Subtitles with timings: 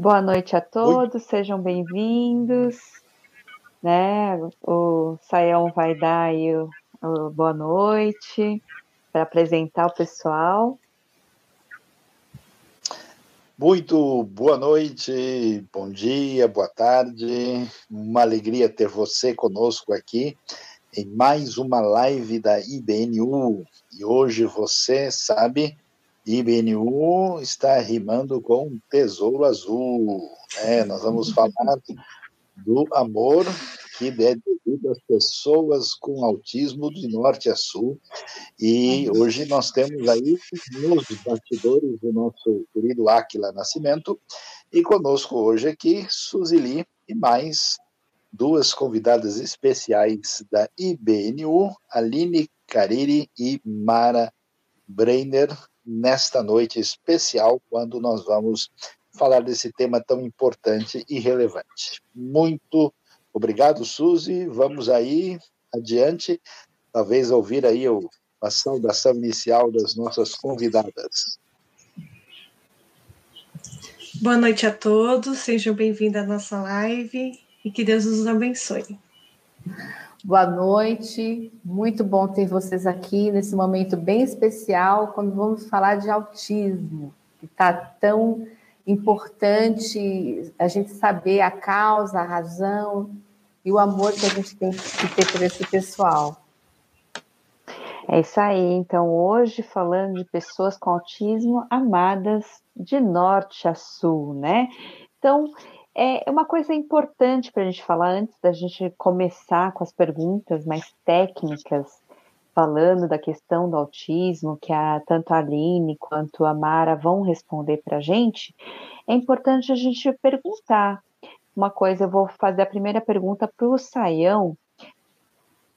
[0.00, 1.28] Boa noite a todos, Oi.
[1.28, 2.76] sejam bem-vindos.
[3.82, 4.38] Né?
[4.62, 6.70] O Saião vai dar aí o,
[7.02, 8.62] o boa noite
[9.12, 10.78] para apresentar o pessoal.
[13.58, 17.68] Muito boa noite, bom dia, boa tarde.
[17.90, 20.38] Uma alegria ter você conosco aqui
[20.96, 23.64] em mais uma live da IBNU.
[23.92, 25.76] E hoje você sabe,
[26.28, 30.30] IBNU está rimando com Tesouro Azul.
[30.58, 31.80] É, nós vamos falar
[32.54, 33.46] do amor
[33.96, 37.98] que é devido às pessoas com autismo de norte a sul.
[38.60, 40.38] E hoje nós temos aí
[40.72, 44.20] nos bastidores o nosso querido Aquila Nascimento,
[44.70, 47.78] e conosco hoje aqui Suzili e mais
[48.30, 54.30] duas convidadas especiais da IBNU, Aline Cariri e Mara
[54.86, 55.48] Breiner,
[55.88, 58.70] nesta noite especial, quando nós vamos
[59.16, 62.02] falar desse tema tão importante e relevante.
[62.14, 62.92] Muito
[63.32, 64.46] obrigado, Suzy.
[64.46, 65.38] Vamos aí
[65.72, 66.38] adiante,
[66.92, 67.84] talvez ouvir aí
[68.40, 71.38] a saudação inicial das nossas convidadas.
[74.20, 78.98] Boa noite a todos, sejam bem-vindos à nossa live e que Deus nos abençoe.
[80.24, 86.10] Boa noite, muito bom ter vocês aqui nesse momento bem especial, quando vamos falar de
[86.10, 88.44] autismo, que está tão
[88.84, 93.10] importante a gente saber a causa, a razão
[93.64, 96.36] e o amor que a gente tem que ter por esse pessoal.
[98.08, 98.72] É isso aí.
[98.72, 102.44] Então, hoje falando de pessoas com autismo amadas
[102.74, 104.68] de norte a sul, né?
[105.16, 105.44] Então,
[106.00, 110.64] é uma coisa importante para a gente falar antes da gente começar com as perguntas
[110.64, 112.00] mais técnicas,
[112.54, 117.78] falando da questão do autismo, que a, tanto a Aline quanto a Mara vão responder
[117.84, 118.54] para a gente.
[119.08, 121.02] É importante a gente perguntar
[121.56, 122.04] uma coisa.
[122.04, 124.56] Eu vou fazer a primeira pergunta para o Saião.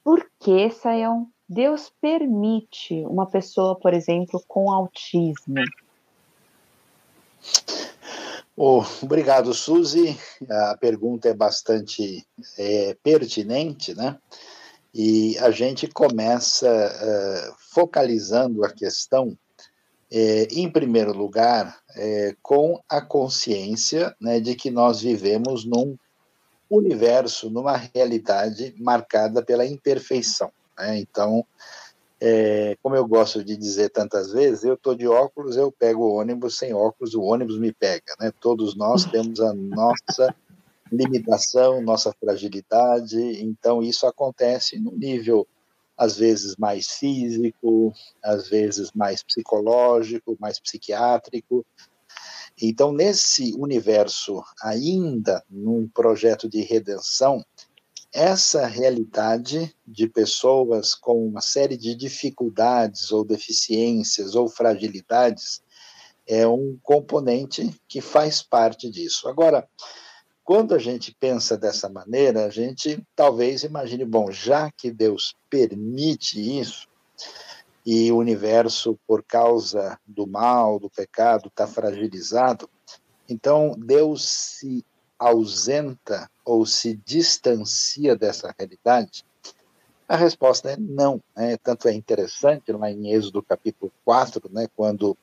[0.04, 5.56] Por que, Saião, Deus permite uma pessoa, por exemplo, com autismo?
[8.64, 10.16] Oh, obrigado, Suzy.
[10.48, 12.24] A pergunta é bastante
[12.60, 14.20] é, pertinente, né?
[14.94, 19.36] E a gente começa uh, focalizando a questão,
[20.12, 25.98] é, em primeiro lugar, é, com a consciência né, de que nós vivemos num
[26.70, 30.52] universo, numa realidade marcada pela imperfeição.
[30.78, 31.00] Né?
[31.00, 31.44] Então,
[32.24, 36.14] é, como eu gosto de dizer tantas vezes, eu estou de óculos, eu pego o
[36.14, 38.16] ônibus, sem óculos, o ônibus me pega.
[38.20, 38.32] Né?
[38.40, 40.36] Todos nós temos a nossa
[40.92, 45.48] limitação, nossa fragilidade, então isso acontece no nível,
[45.98, 47.92] às vezes, mais físico,
[48.24, 51.66] às vezes mais psicológico, mais psiquiátrico.
[52.62, 57.44] Então, nesse universo, ainda num projeto de redenção,
[58.14, 65.62] essa realidade de pessoas com uma série de dificuldades ou deficiências ou fragilidades
[66.28, 69.28] é um componente que faz parte disso.
[69.28, 69.68] Agora,
[70.44, 76.60] quando a gente pensa dessa maneira, a gente talvez imagine, bom, já que Deus permite
[76.60, 76.90] isso,
[77.86, 82.70] e o universo, por causa do mal, do pecado, está fragilizado,
[83.28, 84.86] então Deus se
[85.18, 89.26] ausenta ou se distancia dessa realidade?
[90.08, 91.22] A resposta é não.
[91.36, 91.58] Né?
[91.58, 95.18] Tanto é interessante lá em Êxodo capítulo 4, né, quando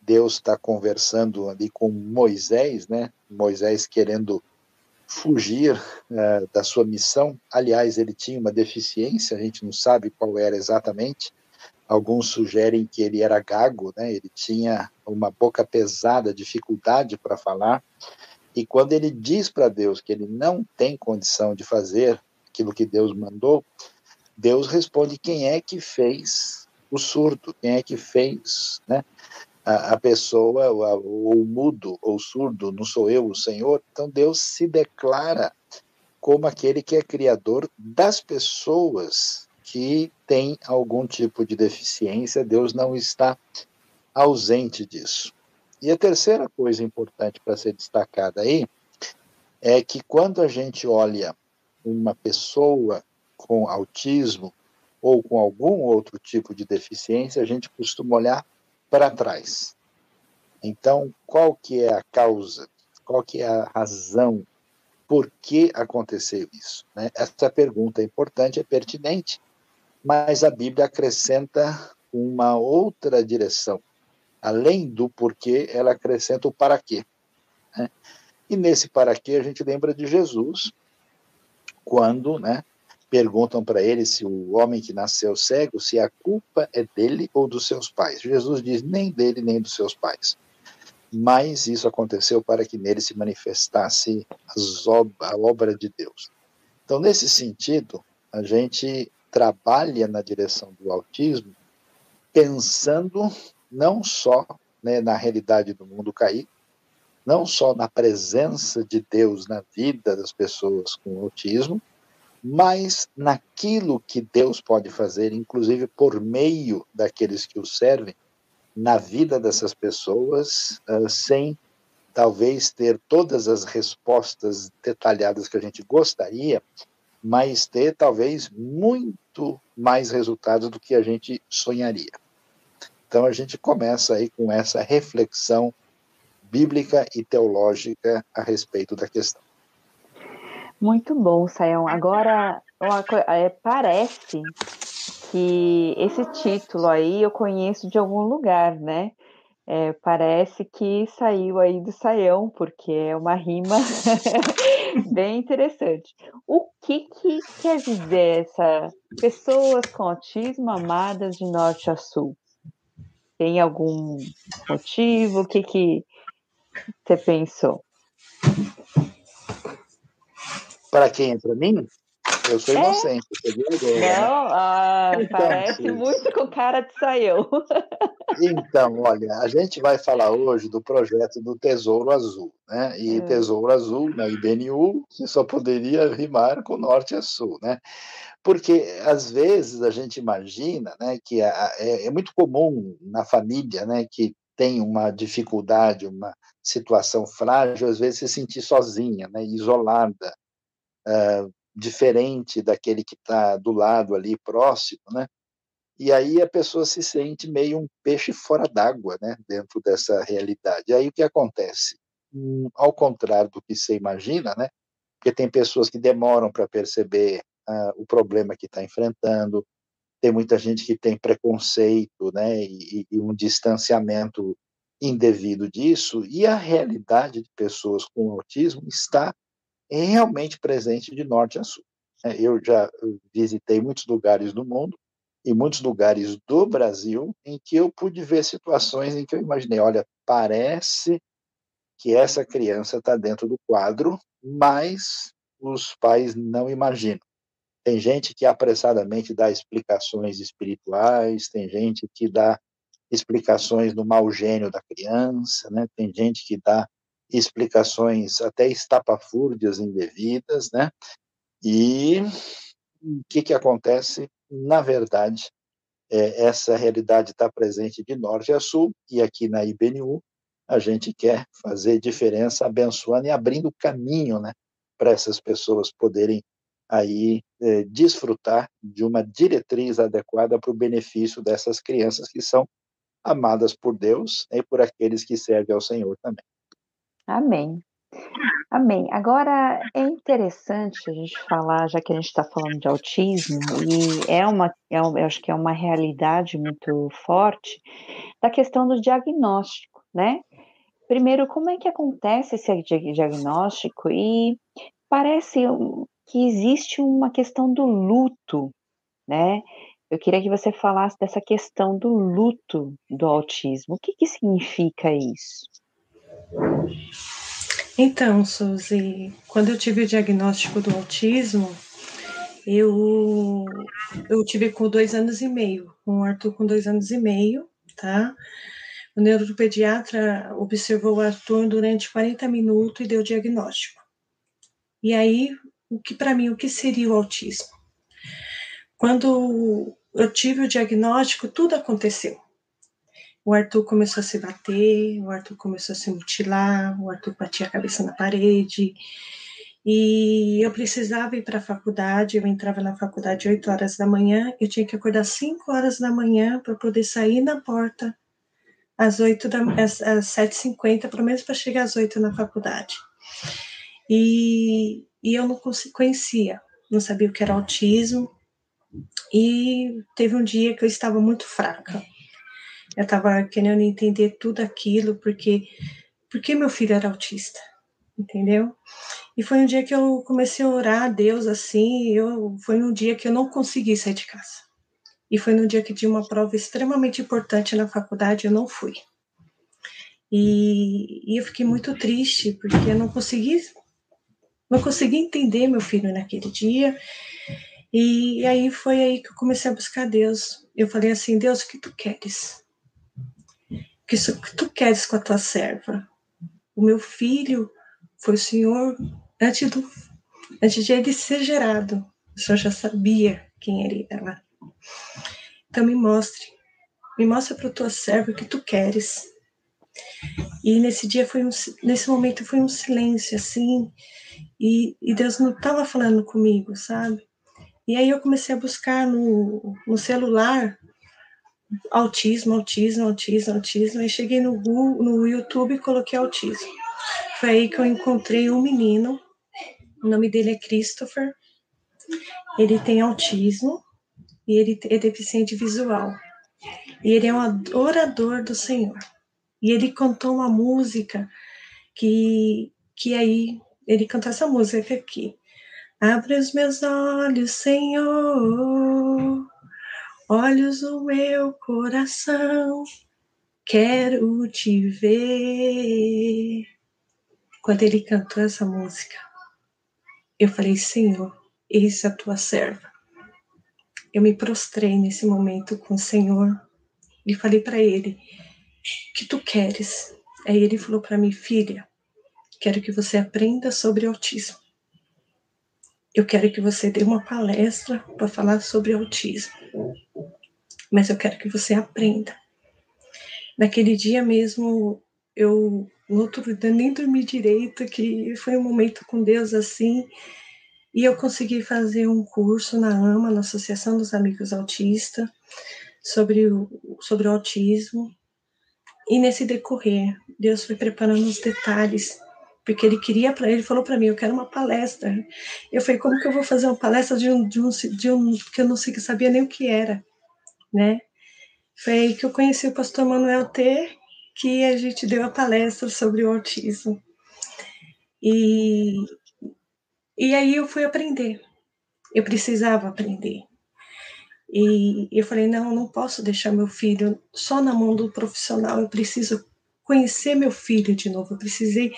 [0.00, 4.42] Deus está conversando ali com Moisés, né, Moisés querendo
[5.10, 5.74] fugir
[6.10, 7.38] uh, da sua missão.
[7.52, 11.32] Aliás, ele tinha uma deficiência, a gente não sabe qual era exatamente.
[11.88, 14.12] Alguns sugerem que ele era gago, né?
[14.12, 17.82] ele tinha uma boca pesada, dificuldade para falar.
[18.60, 22.84] E quando ele diz para Deus que ele não tem condição de fazer aquilo que
[22.84, 23.64] Deus mandou,
[24.36, 27.56] Deus responde: quem é que fez o surdo?
[27.58, 29.02] Quem é que fez né,
[29.64, 32.70] a, a pessoa, o, o mudo ou surdo?
[32.70, 33.82] Não sou eu, o Senhor?
[33.92, 35.54] Então Deus se declara
[36.20, 42.44] como aquele que é criador das pessoas que têm algum tipo de deficiência.
[42.44, 43.38] Deus não está
[44.14, 45.32] ausente disso.
[45.82, 48.66] E a terceira coisa importante para ser destacada aí
[49.62, 51.34] é que quando a gente olha
[51.82, 53.02] uma pessoa
[53.36, 54.52] com autismo
[55.00, 58.44] ou com algum outro tipo de deficiência, a gente costuma olhar
[58.90, 59.74] para trás.
[60.62, 62.68] Então, qual que é a causa?
[63.02, 64.46] Qual que é a razão?
[65.08, 66.84] Por que aconteceu isso?
[66.94, 67.10] Né?
[67.14, 69.40] Essa pergunta é importante, é pertinente,
[70.04, 73.82] mas a Bíblia acrescenta uma outra direção
[74.40, 77.04] além do porquê, ela acrescenta o para quê.
[77.76, 77.90] Né?
[78.48, 80.72] E nesse para quê a gente lembra de Jesus,
[81.84, 82.64] quando né,
[83.10, 87.48] perguntam para ele se o homem que nasceu cego, se a culpa é dele ou
[87.48, 88.20] dos seus pais.
[88.22, 90.38] Jesus diz: nem dele, nem dos seus pais.
[91.12, 94.24] Mas isso aconteceu para que nele se manifestasse
[95.20, 96.30] a obra de Deus.
[96.84, 101.54] Então, nesse sentido, a gente trabalha na direção do autismo
[102.32, 103.28] pensando
[103.70, 104.46] não só
[104.82, 106.48] né, na realidade do mundo caído,
[107.24, 111.80] não só na presença de Deus na vida das pessoas com autismo,
[112.42, 118.14] mas naquilo que Deus pode fazer, inclusive por meio daqueles que o servem,
[118.74, 121.58] na vida dessas pessoas, uh, sem
[122.14, 126.62] talvez ter todas as respostas detalhadas que a gente gostaria,
[127.22, 132.10] mas ter talvez muito mais resultados do que a gente sonharia.
[133.10, 135.74] Então a gente começa aí com essa reflexão
[136.44, 139.42] bíblica e teológica a respeito da questão.
[140.80, 141.88] Muito bom, Sayão.
[141.88, 142.62] Agora,
[143.26, 144.40] é, parece
[145.32, 149.10] que esse título aí eu conheço de algum lugar, né?
[149.66, 153.76] É, parece que saiu aí do Saião, porque é uma rima
[155.12, 156.14] bem interessante.
[156.46, 158.88] O que, que quer dizer essa
[159.20, 162.36] pessoas com autismo amadas de norte a sul?
[163.40, 164.18] Tem algum
[164.68, 165.40] motivo?
[165.40, 166.04] O que, que
[167.02, 167.82] você pensou?
[170.90, 171.40] Para quem?
[171.40, 171.88] Para mim?
[172.50, 172.78] Eu sou é?
[172.78, 174.20] inocente, é?
[174.20, 175.90] Não, ah, então, parece sim.
[175.92, 177.48] muito com cara de saiu.
[178.40, 182.96] Então, olha, a gente vai falar hoje do projeto do Tesouro Azul, né?
[182.96, 183.26] E hum.
[183.26, 187.78] Tesouro Azul, na IBNU, você só poderia rimar com norte a sul, né?
[188.40, 194.06] Porque às vezes a gente imagina, né, que é, é muito comum na família, né,
[194.08, 196.32] que tem uma dificuldade, uma
[196.62, 200.34] situação frágil, às vezes se sentir sozinha, né, isolada,
[201.08, 205.26] uh, diferente daquele que está do lado ali próximo, né?
[205.98, 209.36] E aí a pessoa se sente meio um peixe fora d'água, né?
[209.48, 210.92] Dentro dessa realidade.
[210.92, 211.98] Aí o que acontece?
[212.32, 214.68] Hum, ao contrário do que você imagina, né?
[215.18, 219.66] Porque tem pessoas que demoram para perceber uh, o problema que está enfrentando,
[220.22, 222.62] tem muita gente que tem preconceito, né?
[222.62, 224.56] E, e um distanciamento
[225.00, 226.24] indevido disso.
[226.26, 229.34] E a realidade de pessoas com autismo está
[229.90, 231.84] é realmente presente de norte a sul.
[232.24, 232.90] É, eu já
[233.34, 234.98] visitei muitos lugares do mundo
[235.44, 239.78] e muitos lugares do Brasil em que eu pude ver situações em que eu imaginei,
[239.78, 241.20] olha, parece
[241.98, 247.20] que essa criança está dentro do quadro, mas os pais não imaginam.
[247.84, 252.58] Tem gente que apressadamente dá explicações espirituais, tem gente que dá
[253.10, 255.86] explicações do mau gênio da criança, né?
[255.96, 256.86] tem gente que dá
[257.32, 260.90] explicações até estapafúrdias indevidas, né?
[261.62, 262.20] E
[263.02, 264.28] o que, que acontece?
[264.50, 265.50] Na verdade,
[266.10, 270.22] é, essa realidade está presente de norte a sul, e aqui na IBNU
[270.68, 274.52] a gente quer fazer diferença, abençoando e abrindo caminho né,
[274.96, 276.42] para essas pessoas poderem
[276.88, 282.68] aí é, desfrutar de uma diretriz adequada para o benefício dessas crianças que são
[283.24, 286.44] amadas por Deus e por aqueles que servem ao Senhor também.
[287.30, 287.80] Amém.
[288.68, 289.06] Amém.
[289.12, 294.30] Agora é interessante a gente falar, já que a gente está falando de autismo, e
[294.30, 297.80] é uma, é, eu acho que é uma realidade muito forte,
[298.42, 300.40] da questão do diagnóstico, né?
[301.06, 304.10] Primeiro, como é que acontece esse diagnóstico?
[304.10, 304.56] E
[305.08, 305.60] parece
[306.28, 308.70] que existe uma questão do luto,
[309.26, 309.62] né?
[310.10, 313.94] Eu queria que você falasse dessa questão do luto do autismo.
[313.94, 315.66] O que, que significa isso?
[317.98, 321.70] Então, Suzy, quando eu tive o diagnóstico do autismo,
[322.66, 323.64] eu,
[324.28, 327.68] eu tive com dois anos e meio, com o Arthur com dois anos e meio,
[327.96, 328.34] tá?
[329.14, 334.00] O neuropediatra observou o Arthur durante 40 minutos e deu o diagnóstico.
[335.02, 335.50] E aí,
[335.90, 337.66] o que para mim, o que seria o autismo?
[338.96, 342.40] Quando eu tive o diagnóstico, tudo aconteceu
[343.50, 347.66] o Arthur começou a se bater, o Arthur começou a se mutilar, o Arthur batia
[347.66, 348.94] a cabeça na parede.
[349.84, 354.54] E eu precisava ir para a faculdade, eu entrava na faculdade 8 horas da manhã,
[354.60, 358.16] eu tinha que acordar 5 horas da manhã para poder sair na porta
[358.96, 362.94] às 8 da às, às 7h50, pelo menos para chegar às 8 na faculdade.
[364.08, 365.60] E, e eu não
[365.92, 368.30] conhecia, não sabia o que era autismo.
[369.34, 372.00] E teve um dia que eu estava muito fraca.
[373.00, 375.62] Eu estava querendo entender tudo aquilo, porque,
[376.30, 377.58] porque meu filho era autista.
[378.18, 378.76] entendeu?
[379.38, 382.92] E foi um dia que eu comecei a orar a Deus assim, eu foi num
[382.92, 384.68] dia que eu não consegui sair de casa.
[385.30, 388.92] E foi no dia que tinha uma prova extremamente importante na faculdade, eu não fui.
[390.30, 393.62] E, e eu fiquei muito triste porque eu não consegui
[394.70, 396.98] não consegui entender meu filho naquele dia.
[397.90, 400.68] E aí foi aí que eu comecei a buscar Deus.
[400.76, 402.59] Eu falei assim: Deus, o que tu queres?
[404.10, 406.04] Que, o que tu queres com a tua serva?
[406.74, 407.70] O meu filho
[408.18, 408.96] foi o Senhor
[409.40, 409.88] antes, do,
[410.60, 412.04] antes de ele ser gerado.
[412.36, 414.42] O Senhor já sabia quem ele era.
[415.68, 416.44] Então me mostre,
[417.16, 419.22] me mostra para tua serva o que tu queres.
[420.64, 421.50] E nesse dia foi um,
[421.80, 423.92] nesse momento foi um silêncio assim,
[424.58, 427.22] e, e Deus não estava falando comigo, sabe?
[427.86, 430.76] E aí eu comecei a buscar no, no celular
[431.90, 434.02] autismo, autismo, autismo, autismo.
[434.02, 436.68] E cheguei no Google, no YouTube e coloquei autismo.
[437.38, 439.20] Foi aí que eu encontrei um menino.
[440.02, 441.32] O nome dele é Christopher.
[442.58, 443.82] Ele tem autismo
[444.46, 446.12] e ele é deficiente visual.
[447.02, 448.98] E ele é um adorador do Senhor.
[449.62, 451.28] E ele cantou uma música
[451.94, 455.36] que, que aí, ele cantou essa música aqui.
[456.00, 458.99] Abre os meus olhos, Senhor,
[460.32, 462.84] olhos do meu coração,
[463.66, 466.68] quero te ver.
[467.60, 469.16] Quando ele cantou essa música,
[470.38, 471.36] eu falei, Senhor,
[471.68, 472.88] eis a tua serva.
[474.14, 476.48] Eu me prostrei nesse momento com o Senhor
[477.26, 480.14] e falei para ele: O que tu queres?
[480.46, 481.88] Aí ele falou para mim, filha,
[482.60, 484.58] quero que você aprenda sobre autismo.
[486.14, 489.59] Eu quero que você dê uma palestra para falar sobre autismo.
[490.90, 492.34] Mas eu quero que você aprenda.
[493.58, 495.02] Naquele dia mesmo,
[495.36, 496.42] eu no outro
[496.74, 500.08] nem dormi direito, que foi um momento com Deus assim,
[500.92, 505.28] e eu consegui fazer um curso na AMA, na Associação dos Amigos Autistas,
[506.02, 506.68] sobre o,
[507.00, 508.10] sobre o autismo.
[509.08, 512.18] E nesse decorrer, Deus foi preparando os detalhes,
[512.64, 515.14] porque Ele queria para ele, falou para mim: Eu quero uma palestra.
[515.70, 518.36] Eu falei: Como que eu vou fazer uma palestra de um, de um, de um
[518.52, 520.04] que eu não sabia nem o que era,
[520.72, 521.00] né?
[521.82, 523.96] Foi aí que eu conheci o pastor Manuel T,
[524.36, 527.02] que a gente deu a palestra sobre o autismo.
[528.22, 528.94] E,
[530.18, 531.40] e aí eu fui aprender.
[532.14, 533.42] Eu precisava aprender.
[534.52, 538.80] E eu falei: não, eu não posso deixar meu filho só na mão do profissional,
[538.80, 539.44] eu preciso
[539.84, 541.92] conhecer meu filho de novo, eu precisei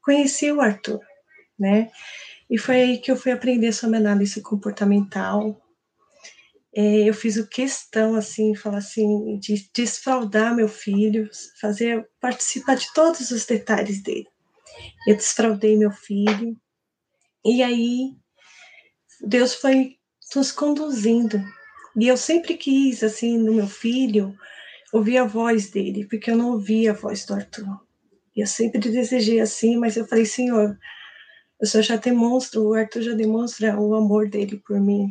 [0.00, 1.00] conhecer o Arthur,
[1.58, 1.90] né?
[2.48, 5.59] E foi aí que eu fui aprender sobre análise comportamental.
[6.74, 11.28] É, eu fiz o questão, assim, falar assim, de desfraudar meu filho,
[11.60, 14.28] fazer, participar de todos os detalhes dele.
[15.06, 16.56] Eu desfraudei meu filho,
[17.44, 18.12] e aí,
[19.26, 19.96] Deus foi
[20.36, 21.42] nos conduzindo.
[21.96, 24.36] E eu sempre quis, assim, no meu filho,
[24.92, 27.80] ouvir a voz dele, porque eu não ouvia a voz do Arthur.
[28.36, 30.78] Eu sempre desejei assim, mas eu falei, Senhor,
[31.60, 35.08] o Senhor já demonstra, o Arthur já demonstra o amor dele por mim.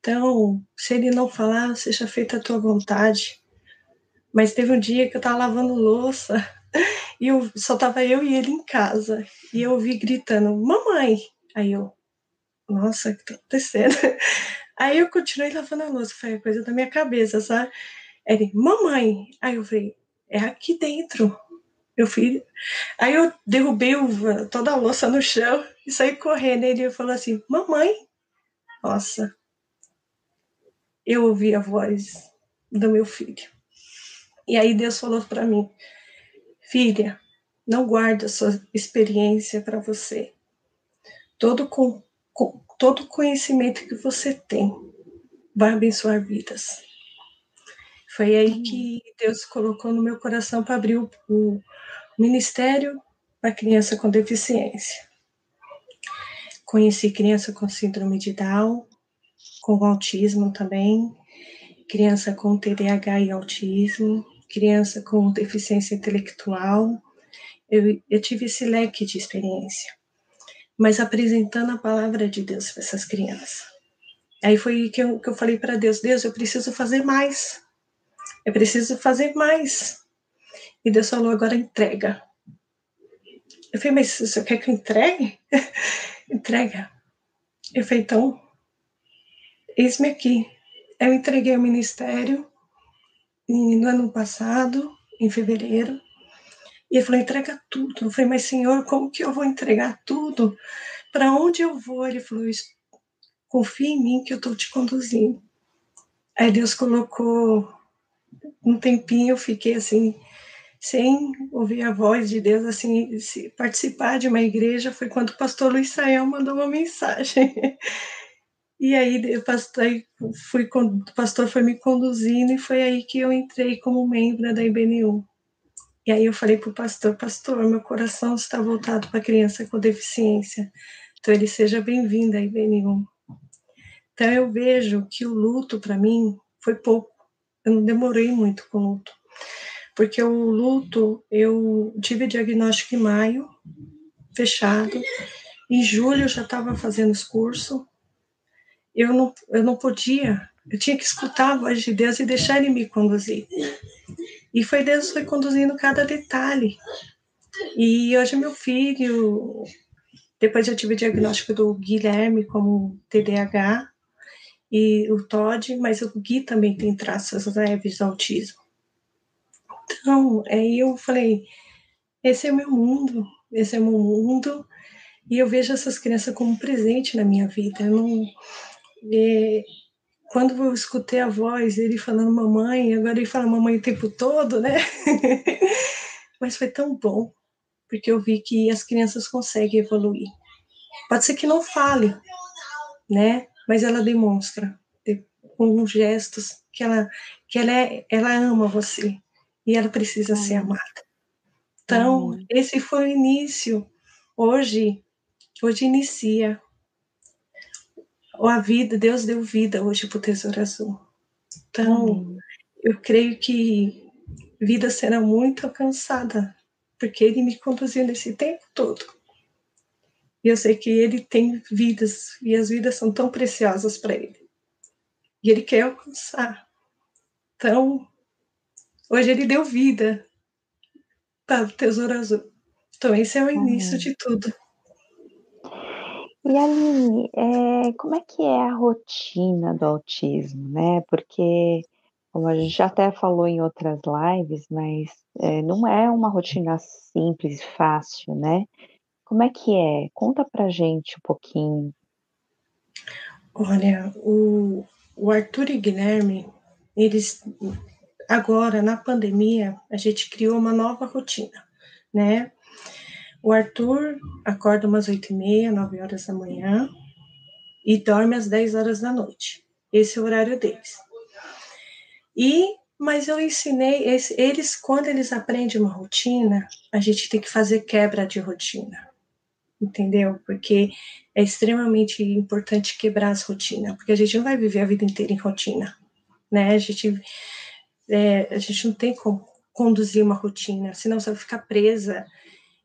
[0.00, 3.38] Então, se ele não falar, seja feita a tua vontade.
[4.32, 6.34] Mas teve um dia que eu estava lavando louça
[7.20, 9.26] e eu, só tava eu e ele em casa.
[9.52, 11.18] E eu ouvi gritando, mamãe!
[11.54, 11.92] Aí eu,
[12.68, 13.94] nossa, o que tá acontecendo?
[14.78, 17.70] Aí eu continuei lavando a louça, foi coisa da minha cabeça, sabe?
[18.26, 19.26] Ele, mamãe!
[19.42, 19.94] Aí eu falei,
[20.30, 21.38] é aqui dentro,
[21.98, 22.42] meu filho.
[22.98, 26.64] Aí eu derrubei o, toda a louça no chão e saí correndo.
[26.64, 27.94] Ele falou assim, mamãe!
[28.82, 29.34] Nossa,
[31.10, 32.30] eu ouvi a voz
[32.70, 33.48] do meu filho.
[34.46, 35.70] E aí Deus falou para mim,
[36.60, 37.18] filha,
[37.66, 40.34] não guarde a sua experiência para você
[41.40, 42.02] todo, com,
[42.32, 44.70] com, todo conhecimento que você tem
[45.56, 46.82] vai abençoar vidas.
[48.14, 51.60] Foi aí que Deus colocou no meu coração para abrir o, o
[52.18, 53.00] Ministério
[53.40, 55.08] para Criança com Deficiência.
[56.64, 58.86] Conheci criança com síndrome de Down,
[59.60, 61.14] com autismo também,
[61.88, 67.02] criança com TDAH e autismo, criança com deficiência intelectual.
[67.70, 70.00] Eu, eu tive esse leque de experiência
[70.80, 73.64] mas apresentando a palavra de Deus para essas crianças.
[74.42, 77.60] Aí foi que eu, que eu falei para Deus: Deus, eu preciso fazer mais.
[78.46, 79.98] Eu preciso fazer mais.
[80.82, 82.22] E Deus falou: agora entrega.
[83.70, 85.38] Eu falei: mas você quer que eu entregue?
[86.32, 86.90] entrega.
[87.74, 88.40] Eu falei: então,
[89.80, 90.46] eis-me aqui.
[90.98, 92.46] Eu entreguei o ministério
[93.48, 96.00] no ano passado, em fevereiro,
[96.90, 98.06] E ele falou: entrega tudo.
[98.06, 100.56] Eu falei: mas senhor, como que eu vou entregar tudo?
[101.12, 102.06] Para onde eu vou?
[102.06, 102.44] Ele falou:
[103.48, 105.42] confia em mim que eu estou te conduzindo.
[106.38, 107.68] Aí Deus colocou
[108.64, 110.14] um tempinho, eu fiquei assim,
[110.80, 113.20] sem ouvir a voz de Deus, assim,
[113.56, 117.54] participar de uma igreja foi quando o pastor Luiz Sael mandou uma mensagem.
[118.80, 119.84] E aí o pastor,
[120.50, 124.64] fui, o pastor foi me conduzindo e foi aí que eu entrei como membro da
[124.64, 125.22] IBNU.
[126.06, 129.78] E aí eu falei para o pastor, pastor, meu coração está voltado para criança com
[129.78, 130.72] deficiência,
[131.18, 133.06] então ele seja bem-vindo à IBNU.
[134.14, 137.10] Então eu vejo que o luto para mim foi pouco,
[137.66, 139.12] eu não demorei muito com o luto,
[139.94, 143.46] porque o luto eu tive diagnóstico em maio,
[144.34, 144.98] fechado,
[145.70, 147.82] em julho eu já estava fazendo os cursos,
[149.00, 152.58] eu não, eu não podia, eu tinha que escutar a voz de Deus e deixar
[152.58, 153.46] ele me conduzir.
[154.52, 156.76] E foi Deus foi conduzindo cada detalhe.
[157.76, 159.64] E hoje meu filho,
[160.38, 163.88] depois eu tive o diagnóstico do Guilherme como TDAH
[164.70, 168.60] e o Todd, mas o Gui também tem traços leves de autismo.
[169.90, 171.44] Então, aí eu falei,
[172.22, 174.64] esse é o meu mundo, esse é o meu mundo,
[175.28, 177.82] e eu vejo essas crianças como um presente na minha vida.
[177.82, 178.24] Eu não,
[180.30, 184.60] quando eu escutei a voz dele falando mamãe, agora ele fala mamãe o tempo todo,
[184.60, 184.76] né?
[186.40, 187.32] Mas foi tão bom,
[187.88, 190.28] porque eu vi que as crianças conseguem evoluir.
[191.08, 192.16] Pode ser que não fale,
[193.08, 193.46] né?
[193.68, 194.78] Mas ela demonstra
[195.60, 197.06] com gestos que ela
[197.46, 199.18] que ela é, ela ama você
[199.66, 200.80] e ela precisa ser amada.
[201.84, 203.86] Então, esse foi o início.
[204.36, 205.04] Hoje,
[205.62, 206.58] hoje inicia
[208.40, 210.98] ou a vida, Deus deu vida hoje para o Tesouro Azul.
[211.68, 212.38] Então,
[212.82, 214.10] eu creio que
[214.58, 216.56] vida será muito alcançada,
[216.98, 219.04] porque Ele me conduziu nesse tempo todo.
[220.42, 224.48] E eu sei que Ele tem vidas, e as vidas são tão preciosas para Ele.
[225.44, 226.66] E Ele quer alcançar.
[227.56, 228.08] Então,
[229.10, 230.26] hoje Ele deu vida
[231.46, 232.50] para o Tesouro Azul.
[232.96, 234.50] Então, esse é o início de tudo.
[236.50, 241.00] E Aline, é, como é que é a rotina do autismo, né?
[241.08, 241.82] Porque,
[242.32, 245.10] como a gente já até falou em outras lives, mas
[245.40, 248.64] é, não é uma rotina simples, fácil, né?
[249.24, 250.08] Como é que é?
[250.12, 251.94] Conta pra gente um pouquinho.
[253.54, 254.84] Olha, o,
[255.14, 256.48] o Arthur e Guilherme,
[256.96, 257.44] eles
[258.28, 261.62] agora na pandemia a gente criou uma nova rotina,
[262.12, 262.50] né?
[263.42, 266.88] O Arthur acorda umas oito e meia, nove horas da manhã
[267.84, 269.64] e dorme às dez horas da noite.
[269.92, 270.98] Esse é o horário deles.
[272.36, 274.04] E, mas eu ensinei,
[274.36, 279.08] eles, quando eles aprendem uma rotina, a gente tem que fazer quebra de rotina.
[279.80, 280.38] Entendeu?
[280.44, 280.90] Porque
[281.34, 285.32] é extremamente importante quebrar as rotinas, porque a gente não vai viver a vida inteira
[285.32, 285.96] em rotina,
[286.52, 286.74] né?
[286.74, 287.18] A gente,
[288.10, 292.26] é, a gente não tem como conduzir uma rotina, senão você vai ficar presa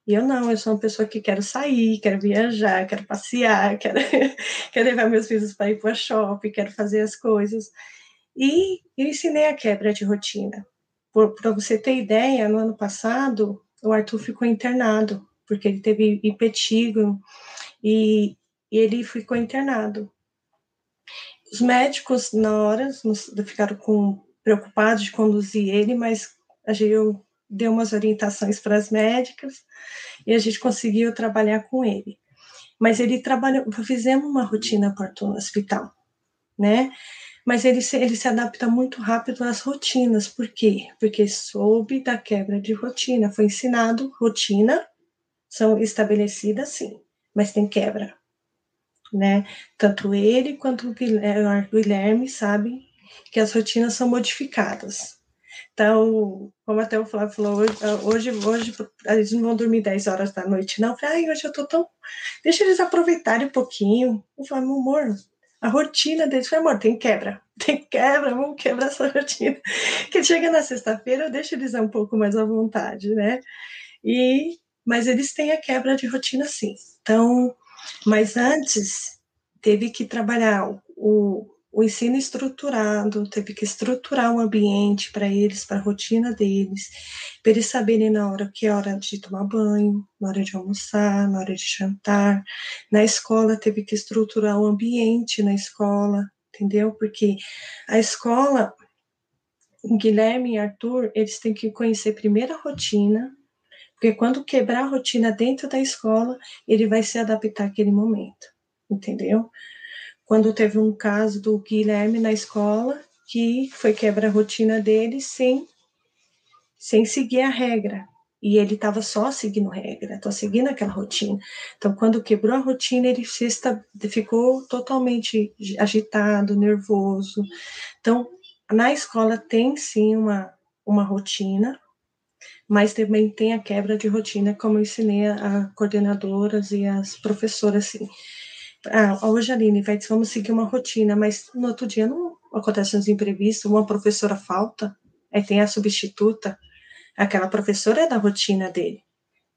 [0.07, 3.99] e eu não, eu sou uma pessoa que quero sair, quero viajar, quero passear, quero,
[4.71, 7.71] quero levar meus filhos para ir para o shopping, quero fazer as coisas.
[8.35, 10.65] E eu ensinei a quebra de rotina.
[11.11, 17.19] Para você ter ideia, no ano passado, o Arthur ficou internado, porque ele teve impetigo
[17.83, 18.37] e,
[18.71, 20.11] e ele ficou internado.
[21.51, 22.89] Os médicos, na hora,
[23.45, 26.35] ficaram com, preocupados de conduzir ele, mas
[26.81, 29.63] eu deu umas orientações para as médicas
[30.25, 32.17] e a gente conseguiu trabalhar com ele.
[32.79, 35.93] Mas ele trabalhou, fizemos uma rotina parto no hospital,
[36.58, 36.91] né?
[37.45, 40.27] Mas ele se, ele se adapta muito rápido às rotinas.
[40.27, 40.88] Por quê?
[40.99, 43.31] Porque soube da quebra de rotina.
[43.31, 44.86] Foi ensinado rotina,
[45.47, 46.99] são estabelecidas sim,
[47.34, 48.17] mas tem quebra,
[49.13, 49.45] né?
[49.77, 52.81] Tanto ele quanto o Guilherme sabem
[53.31, 55.19] que as rotinas são modificadas.
[55.75, 57.57] Então, como até o Flávio falou,
[58.03, 58.73] hoje, hoje,
[59.07, 60.97] eles não vão dormir 10 horas da noite, não.
[60.97, 61.85] Falei, ai, hoje eu tô tão.
[62.41, 64.23] Deixa eles aproveitarem um pouquinho.
[64.38, 65.13] Eu falei, meu amor,
[65.59, 66.47] a rotina deles.
[66.47, 67.41] Falei, amor, tem quebra.
[67.59, 69.57] Tem quebra, vamos quebrar essa rotina.
[70.11, 73.39] Que chega na sexta-feira, eu deixo eles um pouco mais à vontade, né?
[74.03, 76.75] E, mas eles têm a quebra de rotina, sim.
[77.01, 77.55] Então,
[78.05, 79.19] mas antes,
[79.61, 85.77] teve que trabalhar o, o ensino estruturado, teve que estruturar um ambiente para eles, para
[85.77, 86.89] a rotina deles,
[87.43, 91.29] para eles saberem na hora que é hora de tomar banho, na hora de almoçar,
[91.29, 92.41] na hora de jantar.
[92.89, 96.93] Na escola teve que estruturar o ambiente na escola, entendeu?
[96.93, 97.35] Porque
[97.89, 98.73] a escola,
[99.99, 103.35] Guilherme e Arthur, eles têm que conhecer primeiro a rotina,
[103.95, 108.47] Porque quando quebrar a rotina dentro da escola, ele vai se adaptar àquele momento,
[108.89, 109.49] entendeu?
[110.25, 115.67] Quando teve um caso do Guilherme na escola, que foi quebra rotina dele sem,
[116.77, 118.07] sem seguir a regra.
[118.41, 121.39] E ele estava só seguindo regra, tô seguindo aquela rotina.
[121.77, 123.23] Então, quando quebrou a rotina, ele
[124.07, 127.41] ficou totalmente agitado, nervoso.
[127.99, 128.27] Então,
[128.71, 130.53] na escola tem sim uma,
[130.85, 131.79] uma rotina,
[132.67, 137.15] mas também tem a quebra de rotina, como eu ensinei a, a coordenadoras e as
[137.17, 138.07] professoras, assim.
[138.91, 143.07] Ah, hoje, Aline, vai, vamos seguir uma rotina, mas no outro dia não acontecem os
[143.07, 144.95] imprevistos, uma professora falta,
[145.33, 146.57] aí tem a substituta,
[147.17, 149.05] aquela professora é da rotina dele.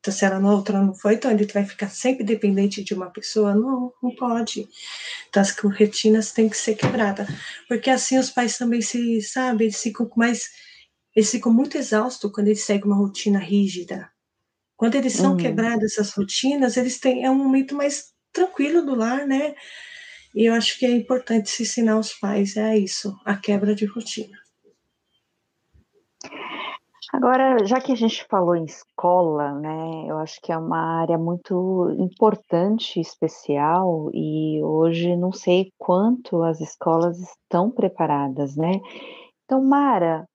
[0.00, 3.10] Então, se ela na outra não foi, então ele vai ficar sempre dependente de uma
[3.10, 3.54] pessoa?
[3.54, 4.68] Não, não pode.
[5.28, 7.28] Então, as rotinas têm que ser quebradas.
[7.68, 10.50] Porque assim os pais também se, sabe, eles ficam mais.
[11.16, 14.08] Eles ficam muito exaustos quando eles seguem uma rotina rígida.
[14.76, 15.36] Quando eles são uhum.
[15.36, 17.24] quebradas essas rotinas, eles têm.
[17.24, 19.54] É um momento mais tranquilo do lar, né?
[20.34, 23.86] E eu acho que é importante se ensinar os pais é isso, a quebra de
[23.86, 24.36] rotina.
[27.10, 31.16] Agora, já que a gente falou em escola, né, eu acho que é uma área
[31.16, 38.72] muito importante, especial, e hoje não sei quanto as escolas estão preparadas, né?
[39.44, 40.28] Então, Mara,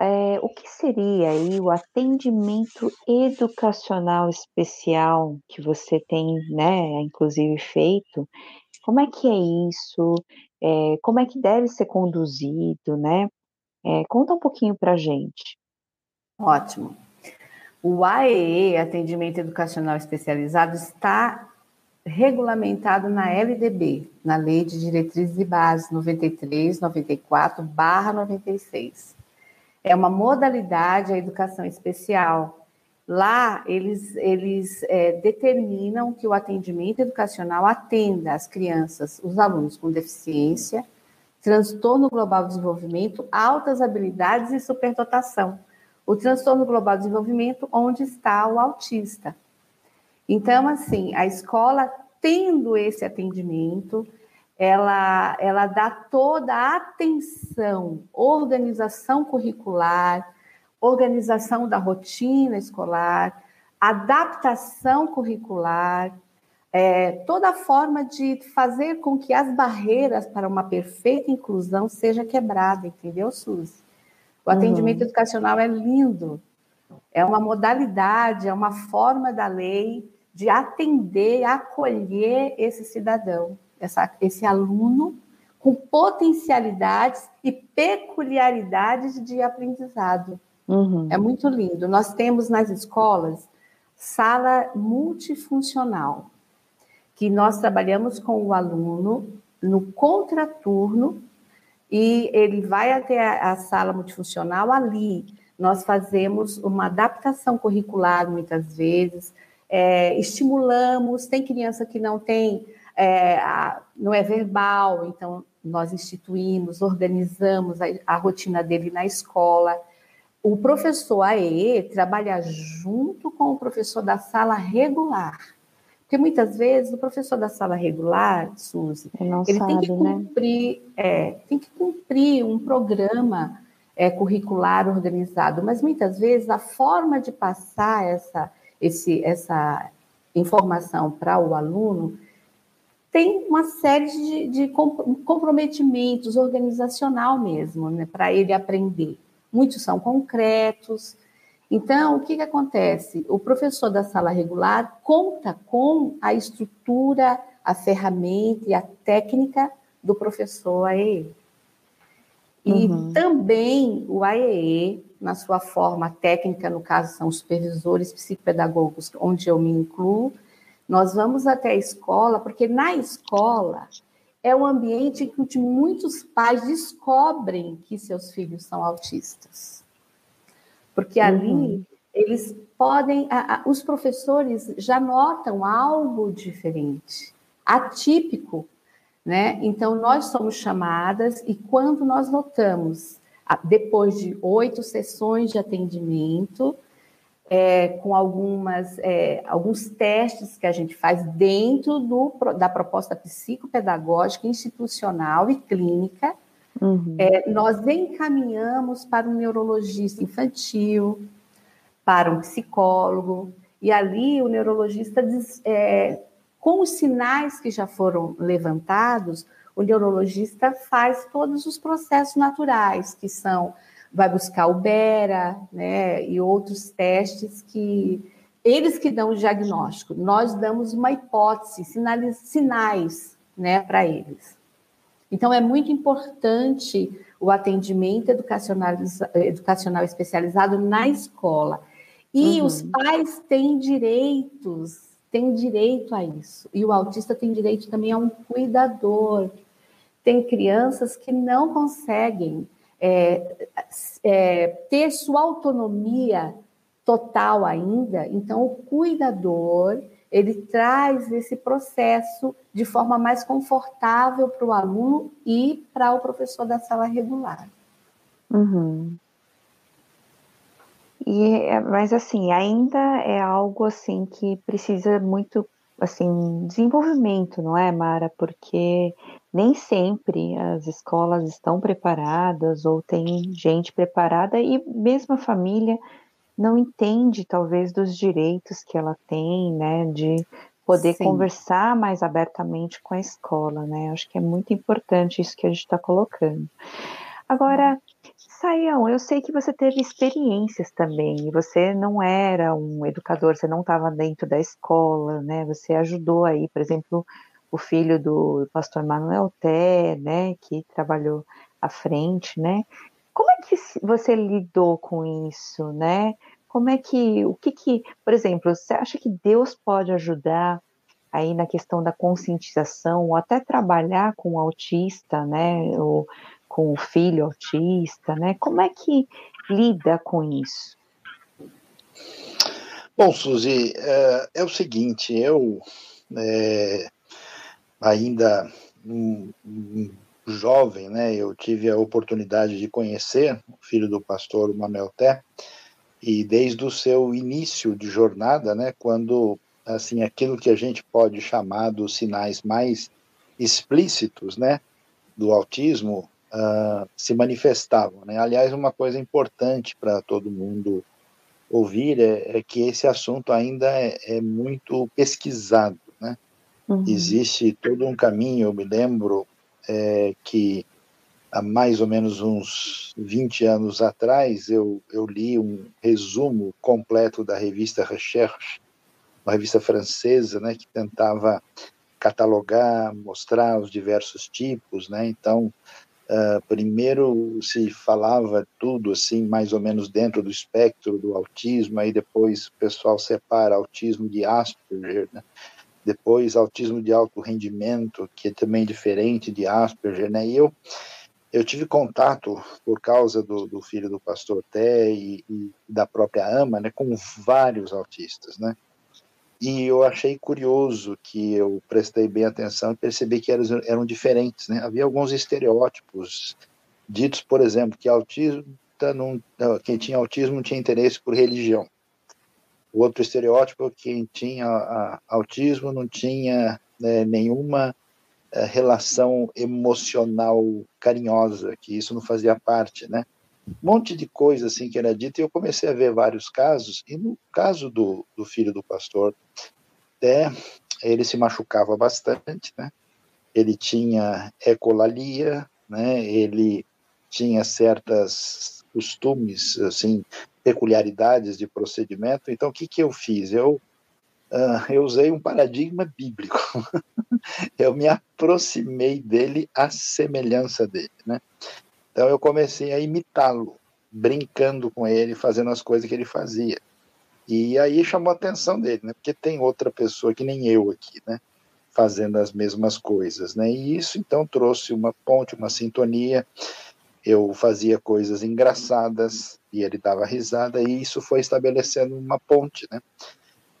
[0.00, 8.28] é, o que seria aí o atendimento educacional especial que você tem, né, inclusive feito?
[8.84, 10.14] Como é que é isso?
[10.62, 13.28] É, como é que deve ser conduzido, né?
[13.84, 15.58] É, conta um pouquinho para gente.
[16.38, 16.96] Ótimo.
[17.82, 21.48] O AEE, Atendimento Educacional Especializado, está
[22.04, 29.17] regulamentado na LDB, na Lei de Diretrizes e Bases 93, 94, barra 96.
[29.88, 32.66] É uma modalidade a educação especial.
[33.06, 39.90] Lá, eles, eles é, determinam que o atendimento educacional atenda as crianças, os alunos com
[39.90, 40.84] deficiência,
[41.40, 45.58] transtorno global de desenvolvimento, altas habilidades e superdotação
[46.08, 49.36] o transtorno global de desenvolvimento, onde está o autista.
[50.26, 51.86] Então, assim, a escola
[52.18, 54.08] tendo esse atendimento,
[54.58, 60.34] ela, ela dá toda a atenção, organização curricular,
[60.80, 63.42] organização da rotina escolar,
[63.80, 66.12] adaptação curricular,
[66.72, 72.88] é, toda forma de fazer com que as barreiras para uma perfeita inclusão seja quebrada,
[72.88, 73.82] entendeu, Suzy?
[74.44, 75.06] O atendimento uhum.
[75.06, 76.40] educacional é lindo,
[77.12, 84.44] é uma modalidade, é uma forma da lei de atender, acolher esse cidadão, essa, esse
[84.44, 85.16] aluno
[85.58, 90.38] com potencialidades e peculiaridades de aprendizado.
[90.66, 91.08] Uhum.
[91.10, 91.88] É muito lindo.
[91.88, 93.48] Nós temos nas escolas
[93.96, 96.30] sala multifuncional,
[97.16, 99.26] que nós trabalhamos com o aluno
[99.60, 101.20] no contraturno
[101.90, 105.26] e ele vai até a, a sala multifuncional ali.
[105.58, 109.34] Nós fazemos uma adaptação curricular muitas vezes,
[109.68, 111.26] é, estimulamos.
[111.26, 112.64] Tem criança que não tem,
[112.98, 119.80] é, a, não é verbal, então nós instituímos, organizamos a, a rotina dele na escola.
[120.42, 125.38] O professor AE trabalha junto com o professor da sala regular.
[126.00, 130.12] Porque muitas vezes o professor da sala regular, Suzy, ele, sabe, tem que né?
[130.12, 130.92] cumprir, né?
[130.96, 133.60] é, tem que cumprir um programa
[133.94, 139.90] é, curricular organizado, mas muitas vezes a forma de passar essa, esse, essa
[140.34, 142.18] informação para o aluno
[143.10, 149.18] tem uma série de, de comprometimentos organizacional mesmo, né, para ele aprender.
[149.52, 151.16] Muitos são concretos,
[151.70, 153.26] então, o que, que acontece?
[153.28, 159.70] O professor da sala regular conta com a estrutura, a ferramenta e a técnica
[160.02, 161.30] do professor AEE.
[162.64, 163.12] E uhum.
[163.12, 169.58] também o AEE, na sua forma técnica, no caso são os supervisores psicopedagogos, onde eu
[169.58, 170.32] me incluo,
[170.88, 173.88] nós vamos até a escola, porque na escola
[174.42, 179.84] é o ambiente em que muitos pais descobrem que seus filhos são autistas
[180.98, 181.84] porque ali uhum.
[182.12, 187.32] eles podem, a, a, os professores já notam algo diferente,
[187.64, 188.66] atípico,
[189.24, 189.60] né?
[189.62, 193.20] Então nós somos chamadas e quando nós notamos,
[193.62, 196.74] depois de oito sessões de atendimento,
[197.50, 204.46] é, com algumas, é, alguns testes que a gente faz dentro do, da proposta psicopedagógica
[204.46, 206.34] institucional e clínica,
[206.80, 207.16] Uhum.
[207.18, 211.26] É, nós encaminhamos para um neurologista infantil,
[212.04, 216.22] para um psicólogo, e ali o neurologista, diz, é,
[216.60, 223.28] com os sinais que já foram levantados, o neurologista faz todos os processos naturais, que
[223.28, 223.74] são,
[224.12, 228.22] vai buscar o BERA, né, e outros testes que
[228.64, 234.58] eles que dão o diagnóstico, nós damos uma hipótese, sinais, sinais né, para eles.
[235.30, 238.96] Então, é muito importante o atendimento educacional,
[239.34, 241.80] educacional especializado na escola.
[242.32, 242.66] E uhum.
[242.66, 246.68] os pais têm direitos, têm direito a isso.
[246.72, 249.50] E o autista tem direito também a um cuidador.
[250.24, 252.66] Tem crianças que não conseguem
[253.00, 253.68] é,
[254.24, 256.54] é, ter sua autonomia
[257.04, 264.72] total ainda, então o cuidador ele traz esse processo de forma mais confortável para o
[264.72, 267.68] aluno e para o professor da sala regular.
[268.50, 269.16] Uhum.
[271.26, 275.66] E, é, mas assim, ainda é algo assim que precisa muito
[276.00, 278.30] assim desenvolvimento, não é, Mara?
[278.36, 279.14] Porque
[279.52, 285.98] nem sempre as escolas estão preparadas ou tem gente preparada e mesmo a família
[286.56, 290.44] não entende talvez dos direitos que ela tem, né, de
[290.84, 291.24] poder Sim.
[291.24, 294.10] conversar mais abertamente com a escola, né?
[294.10, 296.66] Acho que é muito importante isso que a gente está colocando.
[297.46, 297.98] Agora,
[298.36, 303.68] Saião, eu sei que você teve experiências também, e você não era um educador, você
[303.68, 305.64] não estava dentro da escola, né?
[305.66, 307.24] Você ajudou aí, por exemplo,
[307.70, 311.44] o filho do pastor Manuel Té, né, que trabalhou
[311.80, 312.82] à frente, né?
[313.32, 316.34] Como é que você lidou com isso, né?
[316.66, 320.82] Como é que, o que que, por exemplo, você acha que Deus pode ajudar
[321.30, 326.26] aí na questão da conscientização, ou até trabalhar com o autista, né, ou
[326.66, 328.56] com o filho autista, né?
[328.58, 329.28] Como é que
[329.70, 330.96] lida com isso?
[333.16, 335.80] Bom, Suzy, é, é o seguinte, eu
[336.36, 337.08] é,
[338.00, 338.70] ainda
[339.04, 340.10] um, um
[340.46, 345.42] jovem, né, eu tive a oportunidade de conhecer o filho do pastor Manuel Té,
[346.22, 351.40] e desde o seu início de jornada, né, quando assim aquilo que a gente pode
[351.40, 353.10] chamar dos sinais mais
[353.58, 354.80] explícitos, né,
[355.36, 358.38] do autismo uh, se manifestavam, né?
[358.38, 361.04] Aliás, uma coisa importante para todo mundo
[361.70, 365.98] ouvir é, é, que esse assunto ainda é, é muito pesquisado?
[366.88, 367.04] Uhum.
[367.06, 369.46] Existe todo um caminho, eu me lembro
[369.86, 370.86] é, que
[371.52, 377.58] há mais ou menos uns 20 anos atrás, eu, eu li um resumo completo da
[377.58, 378.80] revista Recherche,
[379.44, 381.62] uma revista francesa, né, que tentava
[382.18, 385.72] catalogar, mostrar os diversos tipos, né, então,
[386.28, 392.12] uh, primeiro se falava tudo, assim, mais ou menos dentro do espectro do autismo, aí
[392.12, 395.42] depois o pessoal separa autismo de Asperger, né,
[396.08, 400.72] depois autismo de alto rendimento, que é também diferente de Asperger, né, e eu
[401.50, 406.46] eu tive contato por causa do, do filho do pastor Té e, e, da própria
[406.46, 408.76] ama, né, com vários autistas, né?
[409.58, 414.68] E eu achei curioso que eu prestei bem atenção e percebi que eram, eram diferentes,
[414.68, 414.80] né?
[414.84, 416.54] Havia alguns estereótipos
[417.08, 418.78] ditos, por exemplo, que autismo
[419.14, 419.42] não,
[419.82, 421.88] quem tinha autismo não tinha interesse por religião.
[422.92, 427.94] O outro estereótipo, quem tinha a, autismo não tinha né, nenhuma
[428.50, 430.64] eh, relação emocional
[430.98, 433.24] carinhosa, que isso não fazia parte, né?
[433.66, 437.04] Um monte de coisa assim que era dita, e eu comecei a ver vários casos,
[437.06, 439.34] e no caso do, do filho do pastor,
[440.16, 440.50] até
[441.02, 442.90] ele se machucava bastante, né?
[443.54, 446.24] Ele tinha ecolalia, né?
[446.24, 446.86] Ele
[447.28, 450.22] tinha certas costumes, assim,
[450.62, 452.50] peculiaridades de procedimento.
[452.50, 453.52] Então, o que que eu fiz?
[453.52, 453.80] Eu
[454.50, 456.58] uh, eu usei um paradigma bíblico.
[457.78, 461.40] eu me aproximei dele à semelhança dele, né?
[462.12, 463.76] Então eu comecei a imitá-lo,
[464.10, 466.78] brincando com ele, fazendo as coisas que ele fazia.
[467.46, 469.12] E aí chamou a atenção dele, né?
[469.12, 471.38] Porque tem outra pessoa que nem eu aqui, né?
[471.90, 473.70] Fazendo as mesmas coisas, né?
[473.70, 476.46] E isso então trouxe uma ponte, uma sintonia.
[477.24, 483.00] Eu fazia coisas engraçadas e ele dava risada e isso foi estabelecendo uma ponte, né?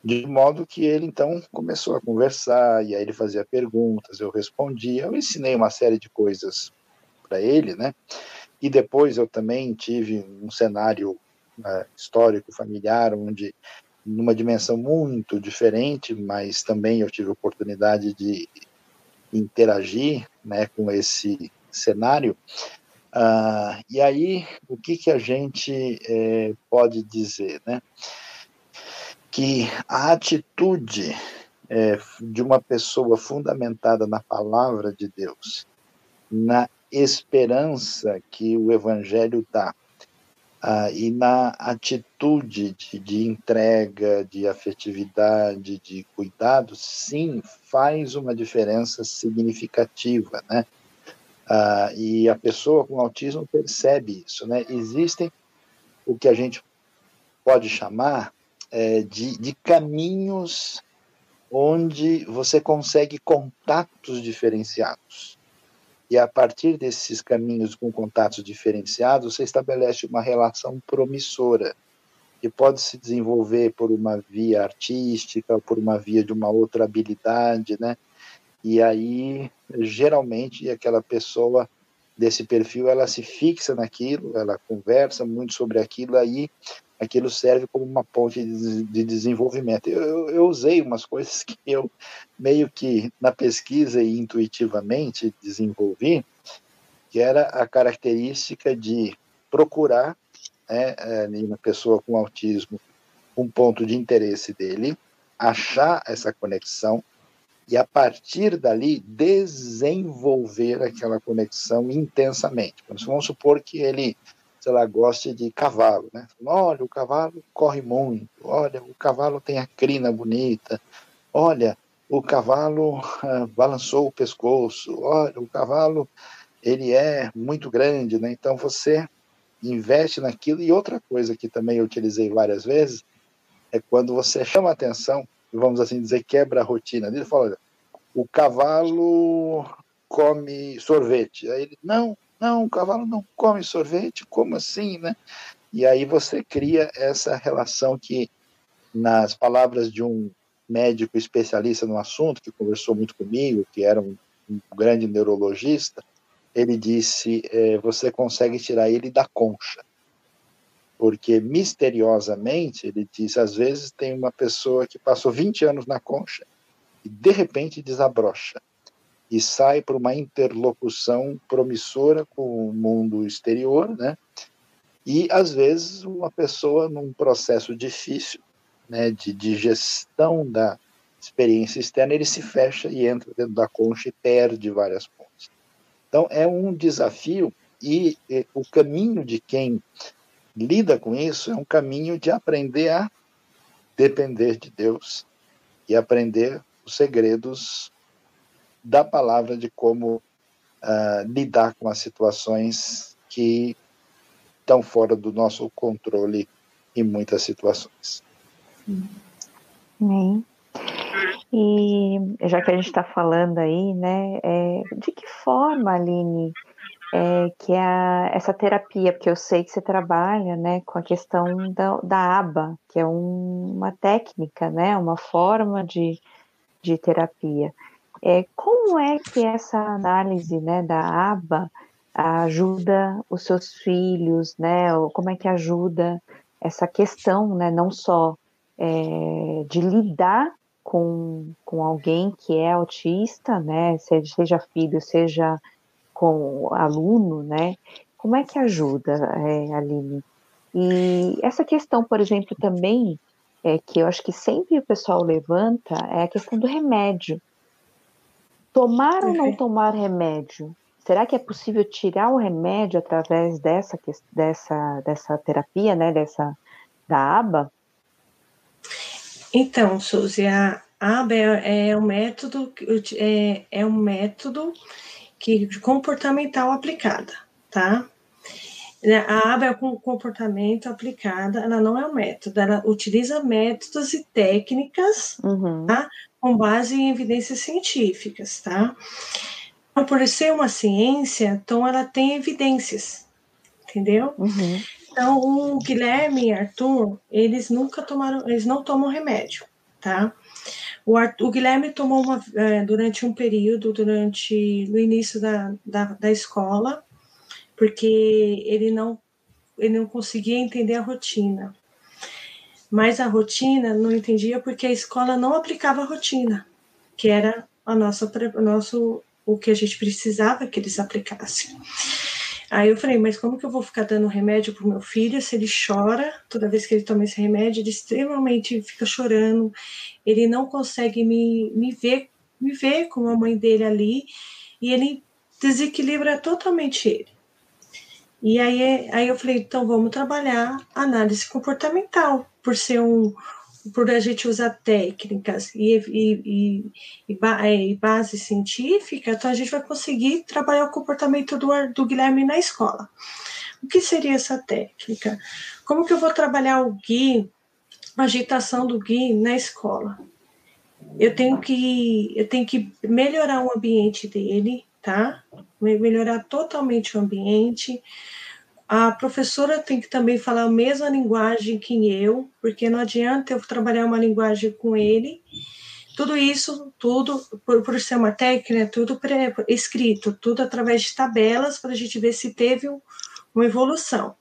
[0.04, 5.04] De modo que ele então começou a conversar, e aí ele fazia perguntas, eu respondia,
[5.04, 6.72] eu ensinei uma série de coisas
[7.28, 7.94] para ele, né?
[8.60, 11.12] E depois eu também tive um cenário
[11.58, 13.54] uh, histórico, familiar, onde,
[14.04, 18.48] numa dimensão muito diferente, mas também eu tive oportunidade de
[19.32, 22.36] interagir né, com esse cenário,
[23.12, 27.60] Ah, e aí, o que, que a gente é, pode dizer?
[27.66, 27.80] Né?
[29.30, 31.16] Que a atitude
[31.68, 35.66] é, de uma pessoa fundamentada na palavra de Deus,
[36.30, 39.74] na esperança que o Evangelho dá,
[40.60, 47.40] ah, e na atitude de, de, entrega, de afetividade, de cuidado, sim,
[47.70, 50.66] faz uma diferença significativa, né?
[51.48, 54.66] Ah, e a pessoa com autismo percebe isso, né?
[54.68, 55.32] Existem
[56.04, 56.62] o que a gente
[57.42, 58.34] pode chamar
[58.70, 60.82] é, de, de caminhos
[61.50, 65.38] onde você consegue contatos diferenciados.
[66.10, 71.74] E a partir desses caminhos com contatos diferenciados, você estabelece uma relação promissora,
[72.40, 77.76] que pode se desenvolver por uma via artística, por uma via de uma outra habilidade,
[77.80, 77.96] né?
[78.62, 81.68] E aí, geralmente, aquela pessoa
[82.16, 86.50] desse perfil, ela se fixa naquilo, ela conversa muito sobre aquilo, aí
[86.98, 89.88] aquilo serve como uma ponte de, desenvolvimento.
[89.88, 91.88] Eu, eu, eu, usei umas coisas que eu
[92.36, 96.24] meio que na pesquisa e intuitivamente desenvolvi,
[97.08, 99.16] que era a característica de
[99.48, 100.16] procurar
[100.68, 100.94] né,
[101.44, 102.80] uma pessoa com autismo
[103.36, 104.98] um ponto de interesse dele,
[105.38, 107.02] achar essa conexão
[107.68, 112.76] e a partir dali desenvolver aquela conexão intensamente.
[113.04, 114.16] Vamos supor que ele
[114.60, 116.26] sei lá, goste de cavalo, né?
[116.44, 120.80] Olha, o cavalo corre muito, olha, o cavalo tem a crina bonita,
[121.32, 121.78] olha,
[122.08, 126.08] o cavalo ah, balançou o pescoço, olha, o cavalo,
[126.62, 128.32] ele é muito grande, né?
[128.32, 129.08] Então você
[129.62, 130.60] investe naquilo.
[130.60, 133.04] E outra coisa que também eu utilizei várias vezes
[133.70, 137.58] é quando você chama atenção, vamos assim dizer, quebra a rotina dele, fala, olha,
[138.14, 139.64] o cavalo
[140.08, 141.50] come sorvete.
[141.50, 145.14] Aí ele, não, não, o cavalo não come sorvete, como assim, né?
[145.72, 148.30] E aí você cria essa relação que,
[148.94, 150.30] nas palavras de um
[150.68, 154.16] médico especialista no assunto, que conversou muito comigo, que era um,
[154.48, 156.02] um grande neurologista,
[156.54, 159.84] ele disse: é, você consegue tirar ele da concha.
[160.98, 166.44] Porque misteriosamente, ele disse: às vezes tem uma pessoa que passou 20 anos na concha
[167.04, 168.60] e de repente desabrocha
[169.30, 174.16] e sai para uma interlocução promissora com o mundo exterior, né?
[175.04, 178.40] E às vezes uma pessoa num processo difícil,
[178.88, 180.78] né, de, de gestão da
[181.20, 185.50] experiência externa, ele se fecha e entra dentro da concha e perde várias pontes.
[186.08, 189.82] Então é um desafio e, e o caminho de quem
[190.58, 193.10] lida com isso é um caminho de aprender a
[193.96, 195.26] depender de Deus
[195.88, 197.92] e aprender os segredos
[198.82, 200.22] da palavra de como
[200.82, 203.76] uh, lidar com as situações que
[204.60, 206.48] estão fora do nosso controle
[206.94, 208.22] em muitas situações.
[209.98, 210.44] Sim.
[211.52, 216.52] E já que a gente está falando aí, né, é, de que forma, Aline,
[217.14, 221.02] é, que é a, essa terapia, porque eu sei que você trabalha, né, com a
[221.02, 226.20] questão da, da aba, que é um, uma técnica, né, uma forma de,
[226.82, 227.72] de terapia.
[228.22, 231.70] É, como é que essa análise né, da aba
[232.14, 234.88] ajuda os seus filhos, né?
[235.14, 236.20] Como é que ajuda
[236.60, 238.36] essa questão, né, não só
[238.76, 245.56] é, de lidar com, com alguém que é autista, né, seja filho, seja
[246.18, 247.76] com aluno, né,
[248.16, 250.22] como é que ajuda, é, Aline?
[250.74, 253.18] E essa questão, por exemplo, também,
[253.62, 257.40] é, que eu acho que sempre o pessoal levanta, é a questão do remédio,
[258.72, 260.76] Tomar ou não tomar remédio?
[261.04, 263.98] Será que é possível tirar o remédio através dessa,
[264.30, 266.12] dessa, dessa terapia, né?
[266.12, 266.56] Dessa,
[267.08, 267.72] da aba?
[269.52, 272.72] Então, Suzy, a aba é, é um método,
[273.16, 274.72] é, é um método
[275.38, 277.32] que comportamental aplicada,
[277.70, 278.06] tá?
[279.28, 284.24] A aba é o comportamento aplicada, ela não é um método, ela utiliza métodos e
[284.32, 285.86] técnicas uhum.
[285.86, 286.08] tá?
[286.40, 288.96] com base em evidências científicas, tá?
[289.92, 293.26] Então, por ser uma ciência, então ela tem evidências,
[293.84, 294.34] entendeu?
[294.36, 294.82] Uhum.
[295.10, 299.64] Então, o Guilherme e Arthur, eles nunca tomaram, eles não tomam remédio,
[300.00, 300.32] tá?
[301.08, 306.04] O, Arthur, o Guilherme tomou uma, é, durante um período, durante no início da, da,
[306.04, 307.02] da escola,
[307.76, 308.06] porque
[308.66, 309.18] ele não,
[309.78, 311.74] ele não conseguia entender a rotina
[312.90, 316.66] mas a rotina não entendia porque a escola não aplicava a rotina,
[317.16, 321.78] que era a nossa, o nosso o que a gente precisava que eles aplicassem.
[322.70, 325.56] Aí eu falei, mas como que eu vou ficar dando remédio pro meu filho se
[325.56, 327.80] ele chora toda vez que ele toma esse remédio?
[327.80, 329.72] Ele extremamente fica chorando,
[330.24, 332.28] ele não consegue me, me ver,
[332.60, 334.24] me ver como a mãe dele ali,
[334.82, 335.22] e ele
[335.60, 337.28] desequilibra totalmente ele.
[338.42, 343.34] E aí, aí eu falei, então vamos trabalhar análise comportamental, por ser um,
[343.94, 346.92] por a gente usar técnicas e, e,
[347.28, 347.38] e, e,
[347.92, 352.58] é, base científica, então a gente vai conseguir trabalhar o comportamento do, do Guilherme na
[352.58, 353.08] escola.
[353.82, 355.38] O que seria essa técnica?
[355.84, 357.50] Como que eu vou trabalhar o Gui,
[358.16, 360.18] a agitação do Gui na escola?
[361.18, 365.42] Eu tenho que, eu tenho que melhorar o ambiente dele, tá?
[365.80, 368.02] Melhorar totalmente o ambiente,
[368.88, 373.60] a professora tem que também falar a mesma linguagem que eu, porque não adianta eu
[373.60, 375.42] trabalhar uma linguagem com ele.
[376.16, 381.78] Tudo isso, tudo, por, por ser uma técnica, tudo pré, escrito, tudo através de tabelas
[381.78, 382.98] para a gente ver se teve um,
[383.54, 384.34] uma evolução.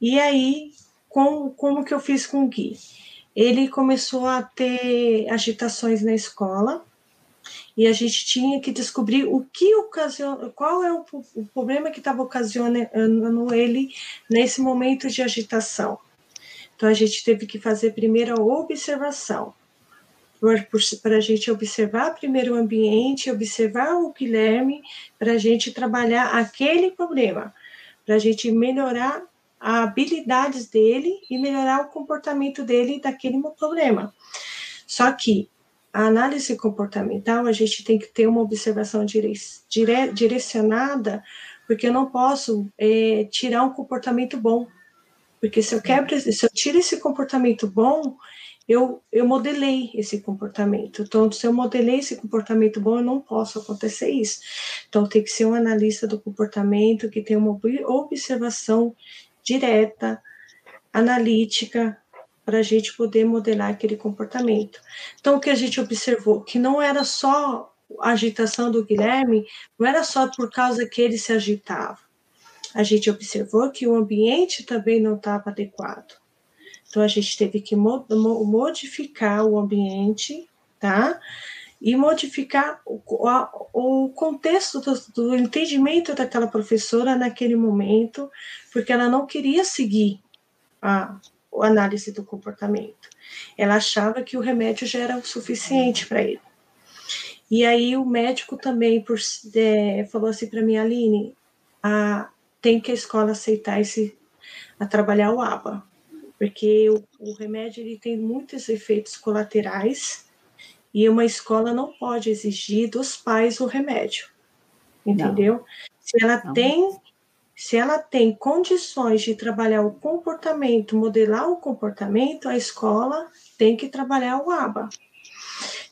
[0.00, 0.72] E aí,
[1.06, 2.74] com, como que eu fiz com o Gui?
[3.36, 6.84] Ele começou a ter agitações na escola,
[7.78, 11.04] e a gente tinha que descobrir o que ocasiona, qual é o,
[11.36, 13.94] o problema que estava ocasionando ele
[14.28, 15.96] nesse momento de agitação.
[16.74, 19.54] Então a gente teve que fazer primeiro a observação,
[21.00, 24.82] para a gente observar primeiro o ambiente, observar o Guilherme,
[25.16, 27.54] para a gente trabalhar aquele problema,
[28.04, 29.22] para a gente melhorar
[29.60, 34.12] as habilidades dele e melhorar o comportamento dele daquele problema.
[34.84, 35.48] Só que
[35.98, 39.32] a análise comportamental, a gente tem que ter uma observação dire,
[39.68, 41.24] dire, direcionada,
[41.66, 44.68] porque eu não posso é, tirar um comportamento bom.
[45.40, 48.16] Porque se eu quebro, se eu tiro esse comportamento bom,
[48.68, 51.02] eu, eu modelei esse comportamento.
[51.02, 54.38] Então, se eu modelei esse comportamento bom, eu não posso acontecer isso.
[54.88, 58.94] Então, tem que ser um analista do comportamento que tem uma observação
[59.42, 60.22] direta,
[60.92, 61.98] analítica,
[62.48, 64.80] para a gente poder modelar aquele comportamento.
[65.20, 66.40] Então, o que a gente observou?
[66.40, 67.70] Que não era só
[68.00, 69.46] a agitação do Guilherme,
[69.78, 71.98] não era só por causa que ele se agitava.
[72.74, 76.14] A gente observou que o ambiente também não estava adequado.
[76.88, 80.48] Então, a gente teve que modificar o ambiente,
[80.80, 81.20] tá?
[81.78, 82.98] E modificar o,
[83.74, 88.30] o contexto do, do entendimento daquela professora naquele momento,
[88.72, 90.18] porque ela não queria seguir
[90.80, 91.20] a,
[91.62, 93.08] análise do comportamento.
[93.56, 96.40] Ela achava que o remédio já era o suficiente para ele.
[97.50, 99.18] E aí o médico também por,
[99.54, 101.34] é, falou assim para mim, Aline,
[101.82, 102.28] a,
[102.60, 104.16] tem que a escola aceitar esse,
[104.78, 105.82] a trabalhar o ABA,
[106.38, 110.28] porque o, o remédio ele tem muitos efeitos colaterais
[110.92, 114.28] e uma escola não pode exigir dos pais o remédio,
[115.06, 115.54] entendeu?
[115.54, 115.64] Não.
[116.00, 116.52] Se ela não.
[116.52, 116.98] tem
[117.58, 123.26] se ela tem condições de trabalhar o comportamento, modelar o comportamento, a escola
[123.58, 124.88] tem que trabalhar o ABA.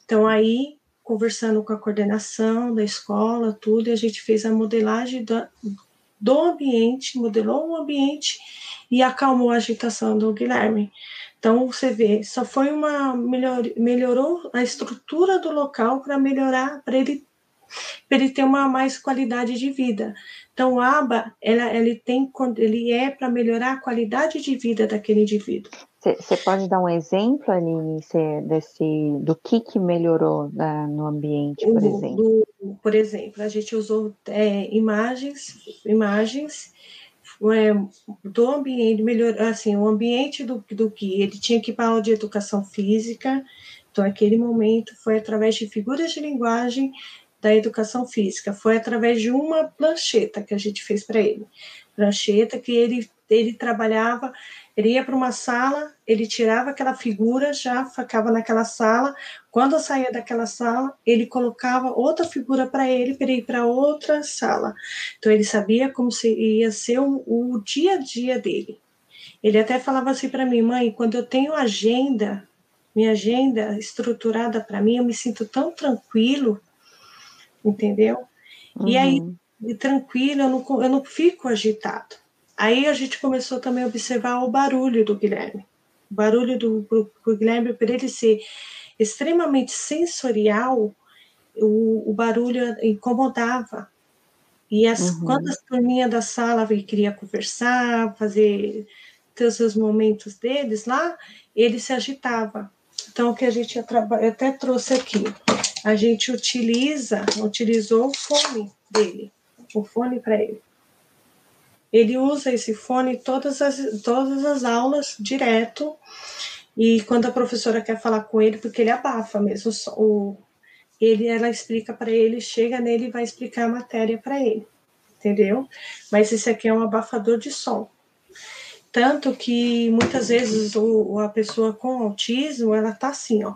[0.04, 5.24] Então, aí, conversando com a coordenação da escola, tudo, e a gente fez a modelagem
[5.24, 5.44] do,
[6.20, 8.38] do ambiente, modelou o ambiente
[8.88, 10.92] e acalmou a agitação do Guilherme.
[11.36, 13.16] Então, você vê, só foi uma.
[13.16, 17.26] Melhor, melhorou a estrutura do local para melhorar, para ele,
[18.08, 20.14] ele ter uma mais qualidade de vida.
[20.56, 25.20] Então, o ABA, ela, ele, tem, ele é para melhorar a qualidade de vida daquele
[25.20, 25.70] indivíduo.
[26.00, 28.00] Você pode dar um exemplo, Aline,
[28.48, 32.16] desse, do que, que melhorou uh, no ambiente, por o, exemplo?
[32.16, 36.72] Do, por exemplo, a gente usou é, imagens, imagens
[37.52, 37.74] é,
[38.24, 42.64] do ambiente, melhor, assim, o ambiente do, do que ele tinha que aula de educação
[42.64, 43.44] física,
[43.92, 46.92] então, aquele momento foi através de figuras de linguagem
[47.46, 48.52] da educação física.
[48.52, 51.46] Foi através de uma plancheta que a gente fez para ele.
[51.94, 54.32] Plancheta que ele, ele trabalhava,
[54.76, 59.14] ele ia para uma sala, ele tirava aquela figura, já ficava naquela sala.
[59.48, 64.74] Quando saía daquela sala, ele colocava outra figura para ele, para ir para outra sala.
[65.16, 68.80] Então, ele sabia como se ia ser o, o dia a dia dele.
[69.40, 72.48] Ele até falava assim para mim, mãe, quando eu tenho agenda,
[72.92, 76.60] minha agenda estruturada para mim, eu me sinto tão tranquilo,
[77.68, 78.18] entendeu?
[78.74, 78.88] Uhum.
[78.88, 79.22] E aí,
[79.78, 82.16] tranquilo, eu não, eu não fico agitado.
[82.56, 85.66] Aí a gente começou também a observar o barulho do Guilherme.
[86.10, 88.40] O barulho do, do, do Guilherme, por ele ser
[88.98, 90.94] extremamente sensorial,
[91.56, 93.88] o, o barulho incomodava.
[94.70, 95.24] E as, uhum.
[95.24, 98.86] quando as turminhas da sala queria conversar, fazer
[99.34, 101.16] ter os seus momentos deles lá,
[101.54, 102.72] ele se agitava.
[103.10, 105.24] Então, o que a gente até trouxe aqui,
[105.86, 109.30] a gente utiliza, utilizou o fone dele,
[109.72, 110.60] o fone para ele.
[111.92, 115.94] ele usa esse fone todas as, todas as aulas direto.
[116.76, 120.36] E quando a professora quer falar com ele, porque ele abafa mesmo o,
[121.00, 124.66] ele, ela explica para ele, chega nele e vai explicar a matéria para ele,
[125.16, 125.68] entendeu?
[126.10, 127.88] Mas esse aqui é um abafador de som.
[128.90, 133.54] Tanto que muitas vezes o, a pessoa com autismo, ela tá assim, ó.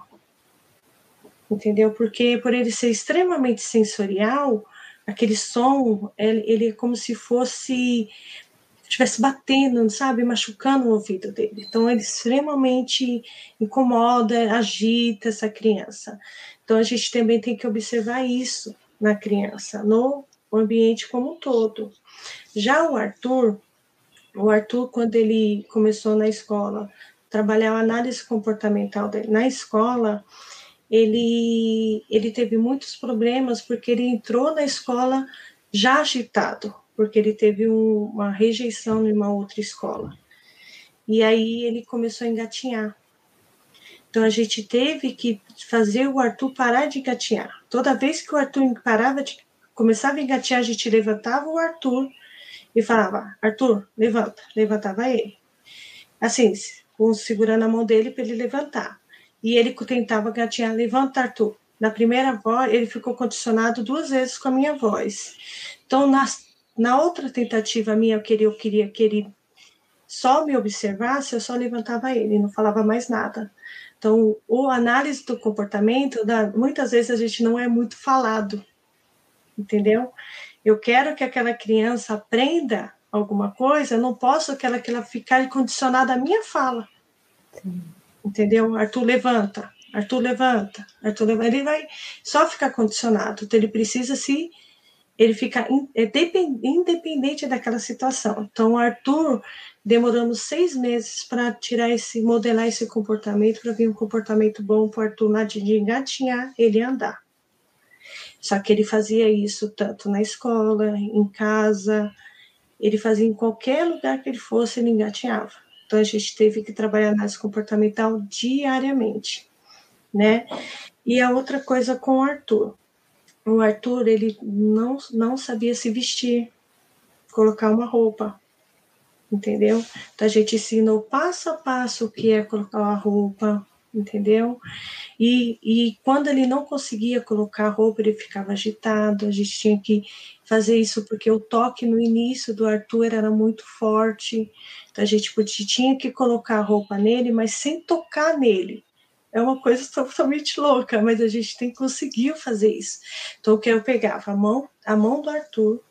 [1.50, 1.90] Entendeu?
[1.92, 4.64] Porque por ele ser extremamente sensorial,
[5.06, 8.08] aquele som, ele, ele é como se fosse
[8.90, 11.64] estivesse batendo, sabe, machucando o ouvido dele.
[11.68, 13.22] Então ele extremamente
[13.60, 16.18] incomoda, agita essa criança.
[16.64, 21.92] Então a gente também tem que observar isso na criança, no ambiente como um todo.
[22.54, 23.60] Já o Arthur,
[24.34, 26.90] o Arthur quando ele começou na escola,
[27.30, 30.24] trabalhar a análise comportamental dele na escola,
[30.90, 35.26] ele ele teve muitos problemas porque ele entrou na escola
[35.72, 40.12] já agitado, porque ele teve um, uma rejeição em uma outra escola.
[41.06, 42.96] E aí ele começou a engatinhar.
[44.10, 47.62] Então a gente teve que fazer o Arthur parar de engatinhar.
[47.70, 49.38] Toda vez que o Arthur parava de
[49.72, 52.10] começava a engatinhar, a gente levantava o Arthur
[52.74, 54.42] e falava: "Arthur, levanta".
[54.56, 55.38] Levantava ele.
[56.20, 56.52] Assim,
[57.14, 58.99] segurando a mão dele para ele levantar.
[59.42, 61.56] E ele tentava engatinhar: "Levanta, Arthur".
[61.78, 65.36] Na primeira voz, ele ficou condicionado duas vezes com a minha voz.
[65.86, 66.26] Então, na,
[66.76, 69.34] na outra tentativa minha, eu queria, eu queria que ele
[70.06, 73.50] só me observasse, eu só levantava ele, não falava mais nada.
[73.98, 76.18] Então, o análise do comportamento,
[76.54, 78.64] muitas vezes a gente não é muito falado,
[79.56, 80.12] entendeu?
[80.64, 85.02] Eu quero que aquela criança aprenda alguma coisa, eu não posso que ela, que ela
[85.02, 86.88] ficar condicionada à minha fala.
[87.52, 87.82] Sim.
[88.24, 88.76] Entendeu?
[88.76, 91.48] Arthur levanta, Arthur levanta, Arthur levanta.
[91.48, 91.86] Ele vai
[92.22, 93.44] só ficar condicionado.
[93.44, 94.50] Então ele precisa se
[95.20, 96.10] ele fica é
[96.64, 98.48] independente daquela situação.
[98.50, 99.42] Então, Arthur,
[99.84, 105.04] demoramos seis meses para tirar esse, modelar esse comportamento, para vir um comportamento bom para
[105.04, 107.20] Arthur de engatinhar, ele andar.
[108.40, 112.10] Só que ele fazia isso tanto na escola, em casa,
[112.80, 115.52] ele fazia em qualquer lugar que ele fosse, ele engatinhava.
[115.90, 119.50] Então a gente teve que trabalhar análise comportamental diariamente,
[120.14, 120.46] né?
[121.04, 122.76] E a outra coisa com o Arthur.
[123.44, 126.52] O Arthur, ele não, não sabia se vestir,
[127.32, 128.40] colocar uma roupa,
[129.32, 129.84] entendeu?
[130.14, 134.60] Então a gente ensinou passo a passo o que é colocar a roupa, entendeu?
[135.18, 139.76] E, e quando ele não conseguia colocar a roupa, ele ficava agitado, a gente tinha
[139.76, 140.04] que
[140.50, 144.50] fazer isso porque o toque no início do Arthur era muito forte,
[144.90, 145.32] então a gente
[145.64, 148.84] tinha que colocar a roupa nele, mas sem tocar nele.
[149.32, 152.98] É uma coisa totalmente louca, mas a gente tem conseguiu fazer isso.
[153.38, 155.84] Então, o que eu pegava a mão, a mão do Arthur,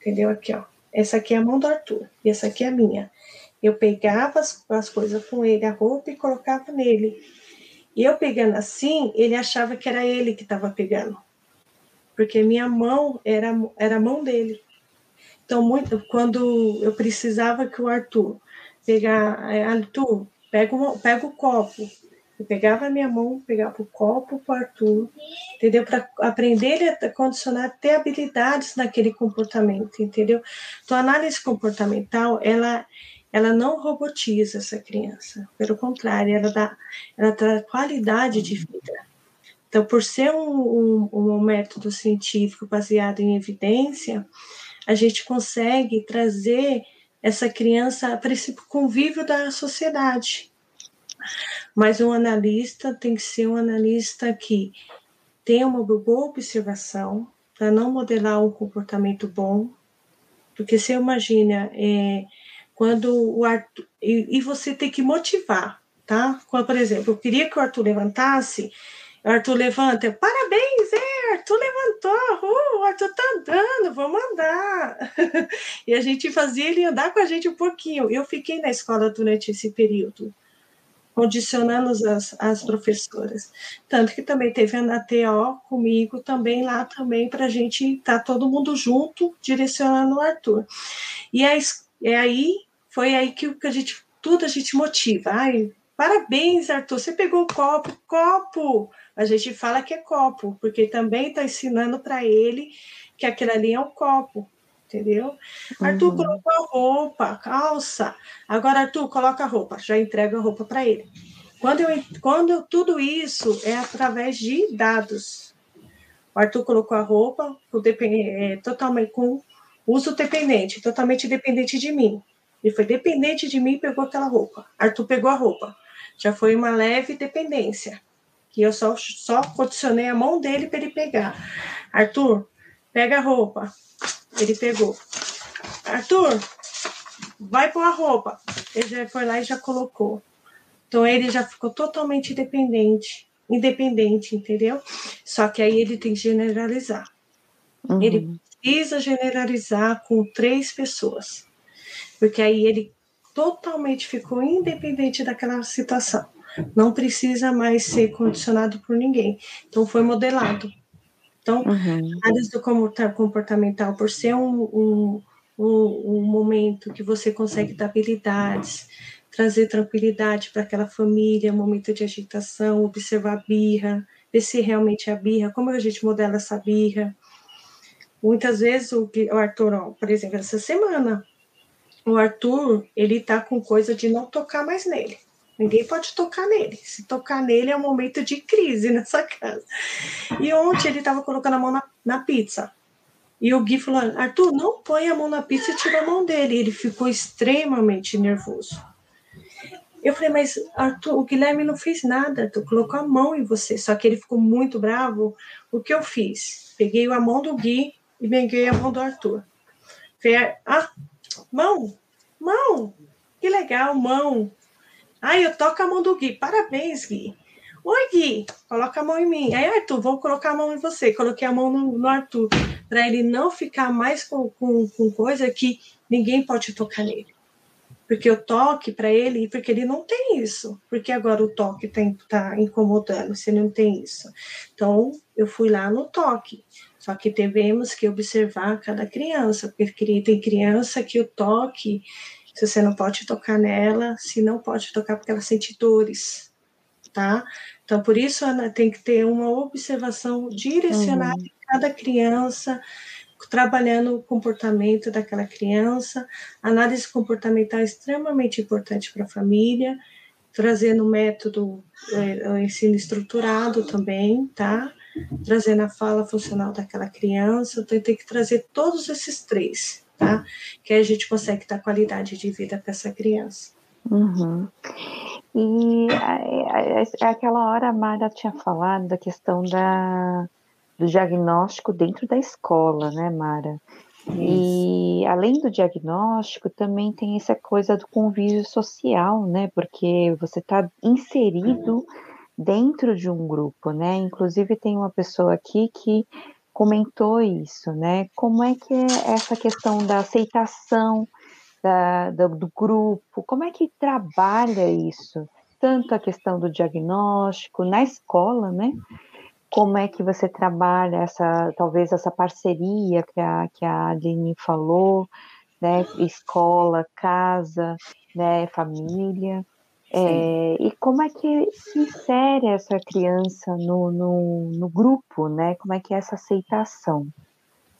[0.00, 0.30] entendeu?
[0.30, 0.64] Aqui, ó.
[0.90, 3.10] Essa aqui é a mão do Arthur e essa aqui é a minha.
[3.62, 7.22] Eu pegava as, as coisas com ele, a roupa, e colocava nele.
[7.94, 11.18] E eu pegando assim, ele achava que era ele que estava pegando.
[12.16, 14.60] Porque minha mão era, era a mão dele.
[15.44, 18.40] Então, muito, quando eu precisava que o Arthur
[18.86, 21.90] pegar, é, Arthur, pega, um, pega o copo.
[22.38, 25.08] Eu pegava a minha mão, pegava o copo para o Arthur,
[25.56, 25.84] entendeu?
[25.84, 30.42] Para aprender ele a condicionar, ter habilidades naquele comportamento, entendeu?
[30.84, 32.86] Então, a análise comportamental, ela
[33.32, 36.76] ela não robotiza essa criança, pelo contrário, ela dá,
[37.16, 38.92] ela dá qualidade de vida.
[39.72, 44.26] Então, por ser um, um, um método científico baseado em evidência,
[44.86, 46.82] a gente consegue trazer
[47.22, 50.52] essa criança para esse convívio da sociedade.
[51.74, 54.72] Mas um analista tem que ser um analista que
[55.42, 57.26] tenha uma boa observação
[57.58, 59.70] para não modelar um comportamento bom,
[60.54, 62.26] porque você imagina é,
[62.74, 63.86] quando o Arthur.
[64.02, 66.42] E, e, você tem que motivar, tá?
[66.48, 68.70] Quando, por exemplo, eu queria que o Arthur levantasse,
[69.24, 75.14] Arthur levanta, parabéns, é, Arthur levantou, uh, Arthur tá andando, vamos andar.
[75.86, 78.10] e a gente fazia ele andar com a gente um pouquinho.
[78.10, 80.34] Eu fiquei na escola durante esse período,
[81.14, 83.52] condicionando as, as professoras.
[83.88, 88.24] Tanto que também teve a TO comigo também lá também para a gente estar tá
[88.24, 90.66] todo mundo junto direcionando o Arthur.
[91.32, 91.56] E a,
[92.02, 92.56] é aí
[92.92, 95.30] foi aí que, que a gente, tudo a gente motiva.
[95.30, 98.90] Ai, parabéns, Arthur, você pegou o copo, copo.
[99.16, 102.70] A gente fala que é copo, porque também está ensinando para ele
[103.16, 104.48] que aquilo ali é um copo,
[104.86, 105.36] entendeu?
[105.80, 105.86] Uhum.
[105.86, 108.14] Arthur colocou a roupa, calça.
[108.48, 111.06] Agora, Arthur, coloca a roupa, já entrega a roupa para ele.
[111.60, 115.54] Quando, eu, quando tudo isso é através de dados.
[116.34, 117.56] O Arthur colocou a roupa,
[118.00, 119.40] é, totalmente com
[119.86, 122.22] uso dependente, totalmente dependente de mim.
[122.64, 124.66] Ele foi dependente de mim e pegou aquela roupa.
[124.78, 125.76] Arthur pegou a roupa.
[126.16, 128.00] Já foi uma leve dependência.
[128.52, 131.34] Que eu só, só condicionei a mão dele para ele pegar.
[131.92, 132.48] Arthur,
[132.92, 133.72] pega a roupa.
[134.38, 134.96] Ele pegou.
[135.84, 136.38] Arthur,
[137.40, 138.38] vai pôr a roupa.
[138.74, 140.22] Ele já foi lá e já colocou.
[140.88, 144.82] Então ele já ficou totalmente dependente, independente, entendeu?
[145.24, 147.10] Só que aí ele tem que generalizar.
[147.88, 148.02] Uhum.
[148.02, 151.46] Ele precisa generalizar com três pessoas
[152.22, 152.94] porque aí ele
[153.34, 156.24] totalmente ficou independente daquela situação.
[156.74, 159.38] Não precisa mais ser condicionado por ninguém.
[159.68, 160.70] Então, foi modelado.
[161.42, 162.10] Então, uhum.
[162.22, 165.22] análise do comportamental, por ser um, um,
[165.58, 168.88] um, um momento que você consegue dar habilidades,
[169.30, 175.14] trazer tranquilidade para aquela família, momento de agitação, observar a birra, ver se realmente é
[175.14, 177.16] a birra, como a gente modela essa birra.
[178.22, 181.26] Muitas vezes o, o Arthur, ó, por exemplo, essa semana,
[182.06, 185.18] o Arthur, ele tá com coisa de não tocar mais nele.
[185.62, 186.76] Ninguém pode tocar nele.
[186.82, 189.64] Se tocar nele é um momento de crise nessa casa.
[190.40, 192.72] E ontem ele estava colocando a mão na, na, pizza.
[193.40, 196.24] E o Gui falou: Arthur, não põe a mão na pizza e tira a mão
[196.26, 196.54] dele.
[196.56, 198.82] E ele ficou extremamente nervoso.
[200.02, 203.78] Eu falei, mas Arthur, o Guilherme não fez nada, tu colocou a mão em você.
[203.78, 205.36] Só que ele ficou muito bravo.
[205.70, 206.74] O que eu fiz?
[206.76, 209.44] Peguei a mão do Gui e peguei a mão do Arthur.
[210.20, 210.90] Falei, ah,
[211.50, 211.98] Mão,
[212.38, 212.94] mão,
[213.40, 214.50] que legal, mão.
[215.24, 216.32] Ai, eu toco a mão do Gui.
[216.32, 217.32] Parabéns, Gui.
[217.84, 219.54] Oi, Gui, coloca a mão em mim.
[219.54, 221.14] Aí, Arthur, vou colocar a mão em você.
[221.14, 222.48] Coloquei a mão no, no Arthur,
[222.88, 225.78] para ele não ficar mais com, com, com coisa que
[226.10, 227.28] ninguém pode tocar nele.
[228.08, 230.80] Porque o toque para ele, porque ele não tem isso.
[230.90, 234.28] Porque agora o toque está tá incomodando, se ele não tem isso.
[234.74, 236.64] Então, eu fui lá no toque.
[236.98, 242.02] Só que devemos que observar cada criança, porque tem criança que o toque,
[242.54, 246.52] se você não pode tocar nela, se não pode tocar porque ela sente dores,
[247.12, 247.44] tá?
[247.84, 251.46] Então, por isso, Ana, tem que ter uma observação direcionada uhum.
[251.46, 252.80] em cada criança,
[253.50, 256.26] trabalhando o comportamento daquela criança.
[256.62, 259.98] análise comportamental é extremamente importante para a família,
[260.52, 261.82] trazendo o método
[262.12, 264.92] é, o ensino estruturado também, tá?
[265.44, 270.44] trazendo a fala funcional daquela criança, eu tentei que trazer todos esses três, tá?
[270.82, 273.72] Que a gente consegue dar qualidade de vida para essa criança.
[274.10, 274.68] Uhum.
[275.54, 276.08] E
[277.20, 280.48] aquela hora a Mara tinha falado da questão da,
[280.98, 283.78] do diagnóstico dentro da escola, né, Mara?
[284.28, 284.38] Isso.
[284.40, 289.70] E além do diagnóstico, também tem essa coisa do convívio social, né?
[289.74, 292.06] Porque você está inserido
[292.56, 294.16] dentro de um grupo, né?
[294.16, 296.26] Inclusive tem uma pessoa aqui que
[296.72, 298.28] comentou isso, né?
[298.34, 301.28] Como é que é essa questão da aceitação
[301.82, 303.42] da, do, do grupo?
[303.46, 305.46] Como é que trabalha isso?
[305.78, 308.92] Tanto a questão do diagnóstico na escola, né?
[309.70, 315.26] Como é que você trabalha essa, talvez essa parceria que a, que a Aline falou,
[315.80, 316.06] né?
[316.18, 317.96] Escola, casa,
[318.34, 318.66] né?
[318.68, 319.64] Família.
[320.14, 325.74] É, e como é que se insere essa criança no, no, no, grupo, né?
[325.76, 327.26] Como é que é essa aceitação?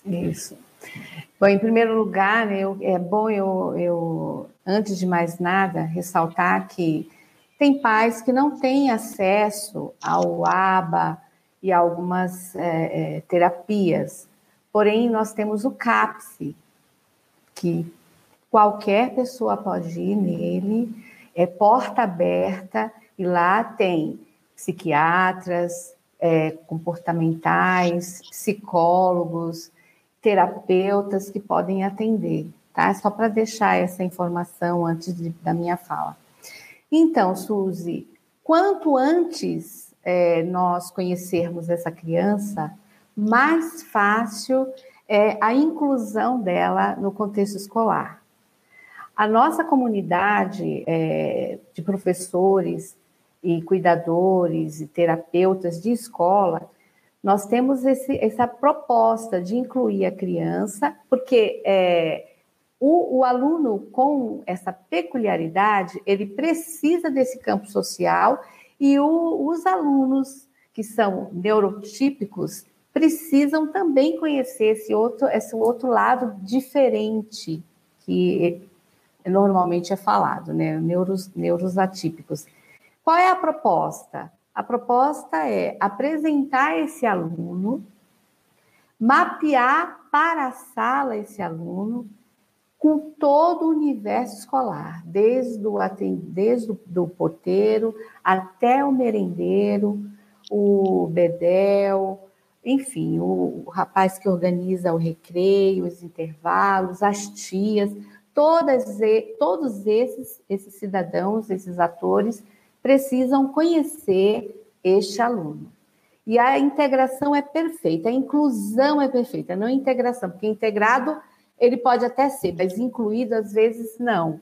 [0.05, 0.59] Isso.
[1.41, 6.69] Bom, em primeiro lugar, né, eu, é bom eu, eu, antes de mais nada, ressaltar
[6.69, 7.11] que
[7.59, 11.17] tem pais que não têm acesso ao ABA
[11.63, 14.29] e a algumas é, é, terapias.
[14.71, 16.55] Porém, nós temos o CAPSE,
[17.55, 17.87] que
[18.51, 20.93] qualquer pessoa pode ir nele
[21.35, 24.21] é porta aberta e lá tem
[24.55, 29.73] psiquiatras, é, comportamentais, psicólogos,
[30.21, 32.95] terapeutas que podem atender, tá?
[32.95, 36.17] Só para deixar essa informação antes de, da minha fala.
[36.91, 38.07] Então, Suzy,
[38.45, 42.73] quanto antes é, nós conhecermos essa criança,
[43.17, 44.73] mais fácil
[45.09, 48.22] é a inclusão dela no contexto escolar.
[49.17, 52.97] A nossa comunidade é, de professores
[53.43, 56.71] e cuidadores e terapeutas de escola,
[57.23, 62.27] nós temos esse, essa proposta de incluir a criança, porque é,
[62.81, 68.43] o, o, aluno com essa peculiaridade, ele precisa desse campo social
[68.81, 76.35] e o, os alunos que são neurotípicos precisam também conhecer esse outro, esse outro lado
[76.43, 77.63] diferente
[78.01, 78.69] que
[79.27, 80.79] normalmente é falado, né?
[80.79, 82.47] Neuros, neuros atípicos.
[83.05, 84.33] Qual é a proposta?
[84.55, 87.85] A proposta é apresentar esse aluno,
[89.01, 92.07] mapear para a sala esse aluno
[92.79, 95.79] com todo o universo escolar, desde o,
[96.17, 97.95] desde o do porteiro
[98.25, 100.05] até o merendeiro,
[100.51, 102.29] o bedel,
[102.65, 107.91] enfim, o, o rapaz que organiza o recreio, os intervalos, as tias,
[108.35, 108.99] todas,
[109.39, 112.43] todos esses, esses cidadãos, esses atores,
[112.83, 115.71] precisam conhecer este aluno.
[116.27, 121.21] E a integração é perfeita, a inclusão é perfeita, não integração, porque integrado
[121.59, 124.41] ele pode até ser, mas incluído às vezes não.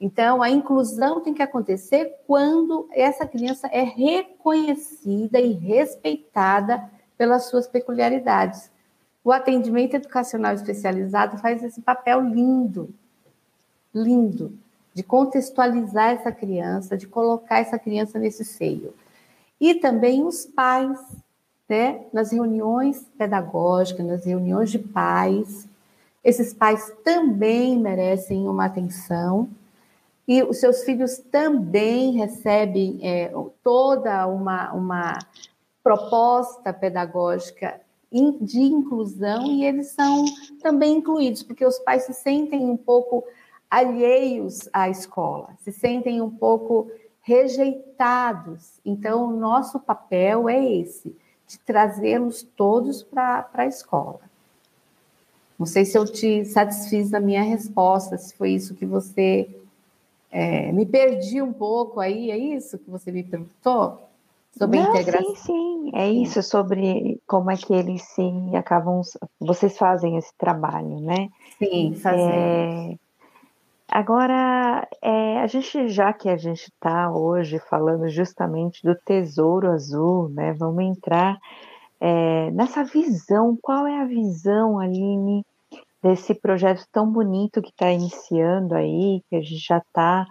[0.00, 7.66] Então, a inclusão tem que acontecer quando essa criança é reconhecida e respeitada pelas suas
[7.66, 8.70] peculiaridades.
[9.22, 12.94] O atendimento educacional especializado faz esse papel lindo,
[13.94, 14.52] lindo,
[14.94, 18.94] de contextualizar essa criança, de colocar essa criança nesse seio.
[19.60, 20.98] E também os pais,
[21.68, 25.68] né, nas reuniões pedagógicas, nas reuniões de pais,
[26.22, 29.48] esses pais também merecem uma atenção
[30.28, 33.32] e os seus filhos também recebem é,
[33.64, 35.18] toda uma, uma
[35.82, 37.80] proposta pedagógica
[38.40, 40.24] de inclusão e eles são
[40.62, 43.24] também incluídos, porque os pais se sentem um pouco
[43.70, 46.90] alheios à escola, se sentem um pouco
[47.22, 48.80] rejeitados.
[48.84, 51.14] Então, o nosso papel é esse,
[51.46, 54.20] de trazê-los todos para a escola.
[55.58, 59.48] Não sei se eu te satisfiz da minha resposta, se foi isso que você.
[60.32, 64.08] É, me perdi um pouco aí, é isso que você me perguntou?
[64.56, 65.36] Sobre Não, a integração?
[65.36, 68.22] Sim, sim, é isso, sobre como é que eles se
[68.56, 69.02] acabam.
[69.38, 71.28] Vocês fazem esse trabalho, né?
[71.58, 72.30] Sim, fazemos.
[72.30, 72.96] É,
[73.92, 80.28] Agora, é, a gente, já que a gente está hoje falando justamente do Tesouro Azul,
[80.28, 80.52] né?
[80.52, 81.36] Vamos entrar
[82.00, 83.58] é, nessa visão.
[83.60, 85.44] Qual é a visão, Aline,
[86.00, 90.24] desse projeto tão bonito que está iniciando aí, que a gente já está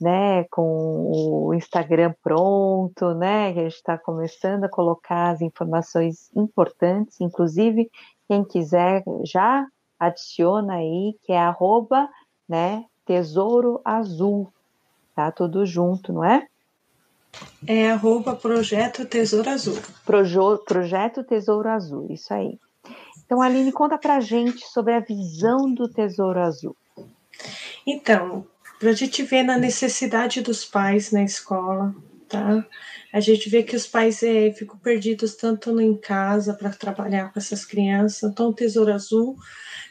[0.00, 6.28] né, com o Instagram pronto, né, que a gente está começando a colocar as informações
[6.34, 7.88] importantes, inclusive
[8.26, 9.64] quem quiser já
[10.00, 12.08] adiciona aí, que é arroba,
[12.48, 14.52] né, Tesouro Azul,
[15.14, 15.30] tá?
[15.30, 16.46] Tudo junto, não é?
[17.66, 19.78] É arroba Projeto Tesouro Azul.
[20.04, 22.58] Projo, projeto Tesouro Azul, isso aí.
[23.24, 26.76] Então, Aline, conta pra gente sobre a visão do Tesouro Azul.
[27.86, 28.46] Então,
[28.82, 31.94] a gente vê na necessidade dos pais na escola,
[32.28, 32.66] tá?
[33.12, 37.38] A gente vê que os pais é, ficam perdidos tanto em casa para trabalhar com
[37.38, 38.30] essas crianças.
[38.30, 39.36] Então, o Tesouro Azul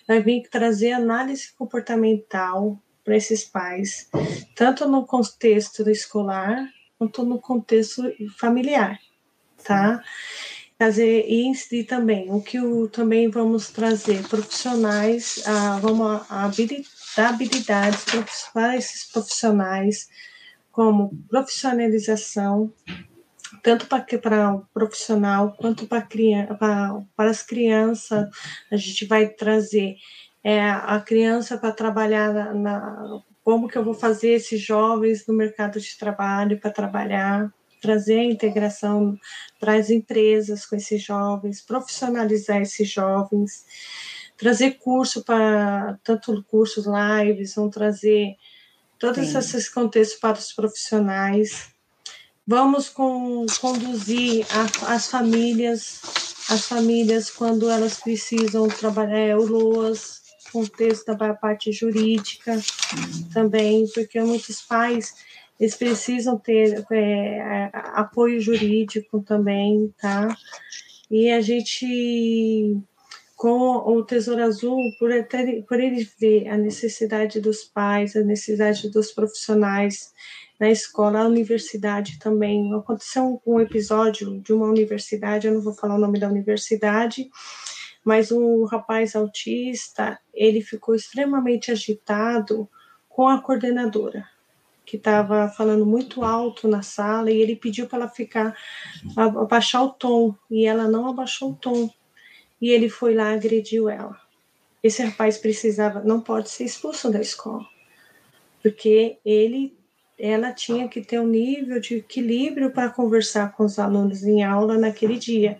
[0.07, 4.09] vai vir trazer análise comportamental para esses pais,
[4.55, 8.03] tanto no contexto escolar quanto no contexto
[8.37, 8.99] familiar,
[9.63, 10.03] tá?
[10.77, 18.05] Trazer e, e também o que o, também vamos trazer profissionais, ah, vamos habilitar habilidades
[18.53, 20.09] para esses profissionais,
[20.71, 22.71] como profissionalização,
[23.61, 26.07] tanto para, o profissional quanto para
[27.17, 28.29] as crianças,
[28.71, 29.95] a gente vai trazer
[30.43, 35.33] é, a criança para trabalhar na, na, como que eu vou fazer esses jovens no
[35.33, 39.17] mercado de trabalho para trabalhar, trazer a integração
[39.59, 43.65] para as empresas com esses jovens, profissionalizar esses jovens,
[44.37, 48.35] trazer curso para tanto cursos lives, vão trazer
[48.99, 49.37] todos Sim.
[49.37, 51.69] esses contextos para os profissionais.
[52.45, 56.01] Vamos com, conduzir a, as famílias,
[56.49, 60.20] as famílias quando elas precisam trabalhar, é, o LOAS,
[60.51, 62.59] contexto da parte jurídica
[63.33, 65.13] também, porque muitos pais
[65.61, 70.35] eles precisam ter é, apoio jurídico também, tá?
[71.09, 72.77] E a gente,
[73.35, 78.89] com o Tesouro Azul, por, ter, por ele ver a necessidade dos pais, a necessidade
[78.89, 80.11] dos profissionais
[80.59, 82.73] na escola, a universidade também.
[82.73, 87.29] Aconteceu um episódio de uma universidade, eu não vou falar o nome da universidade,
[88.03, 92.67] mas o rapaz autista, ele ficou extremamente agitado
[93.07, 94.27] com a coordenadora,
[94.85, 98.55] que estava falando muito alto na sala e ele pediu para ela ficar
[99.15, 101.89] abaixar o tom e ela não abaixou o tom.
[102.59, 104.19] E ele foi lá agrediu ela.
[104.83, 107.65] Esse rapaz precisava, não pode ser expulso da escola,
[108.61, 109.77] porque ele
[110.23, 114.77] ela tinha que ter um nível de equilíbrio para conversar com os alunos em aula
[114.77, 115.59] naquele dia.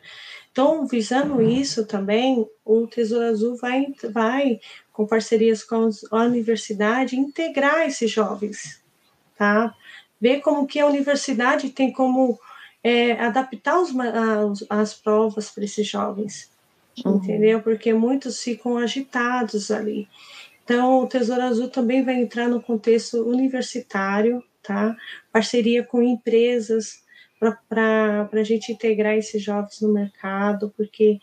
[0.52, 4.60] Então, visando isso também, o Tesouro Azul vai, vai
[4.92, 8.84] com parcerias com a universidade, integrar esses jovens,
[9.38, 9.74] tá?
[10.20, 12.38] Ver como que a universidade tem como
[12.84, 16.52] é, adaptar os, as, as provas para esses jovens,
[17.06, 17.16] uhum.
[17.16, 17.62] entendeu?
[17.62, 20.08] Porque muitos ficam agitados ali.
[20.66, 24.98] Então, o Tesouro Azul também vai entrar no contexto universitário, tá?
[25.32, 27.02] Parceria com empresas
[27.68, 31.20] para a gente integrar esses jovens no mercado, porque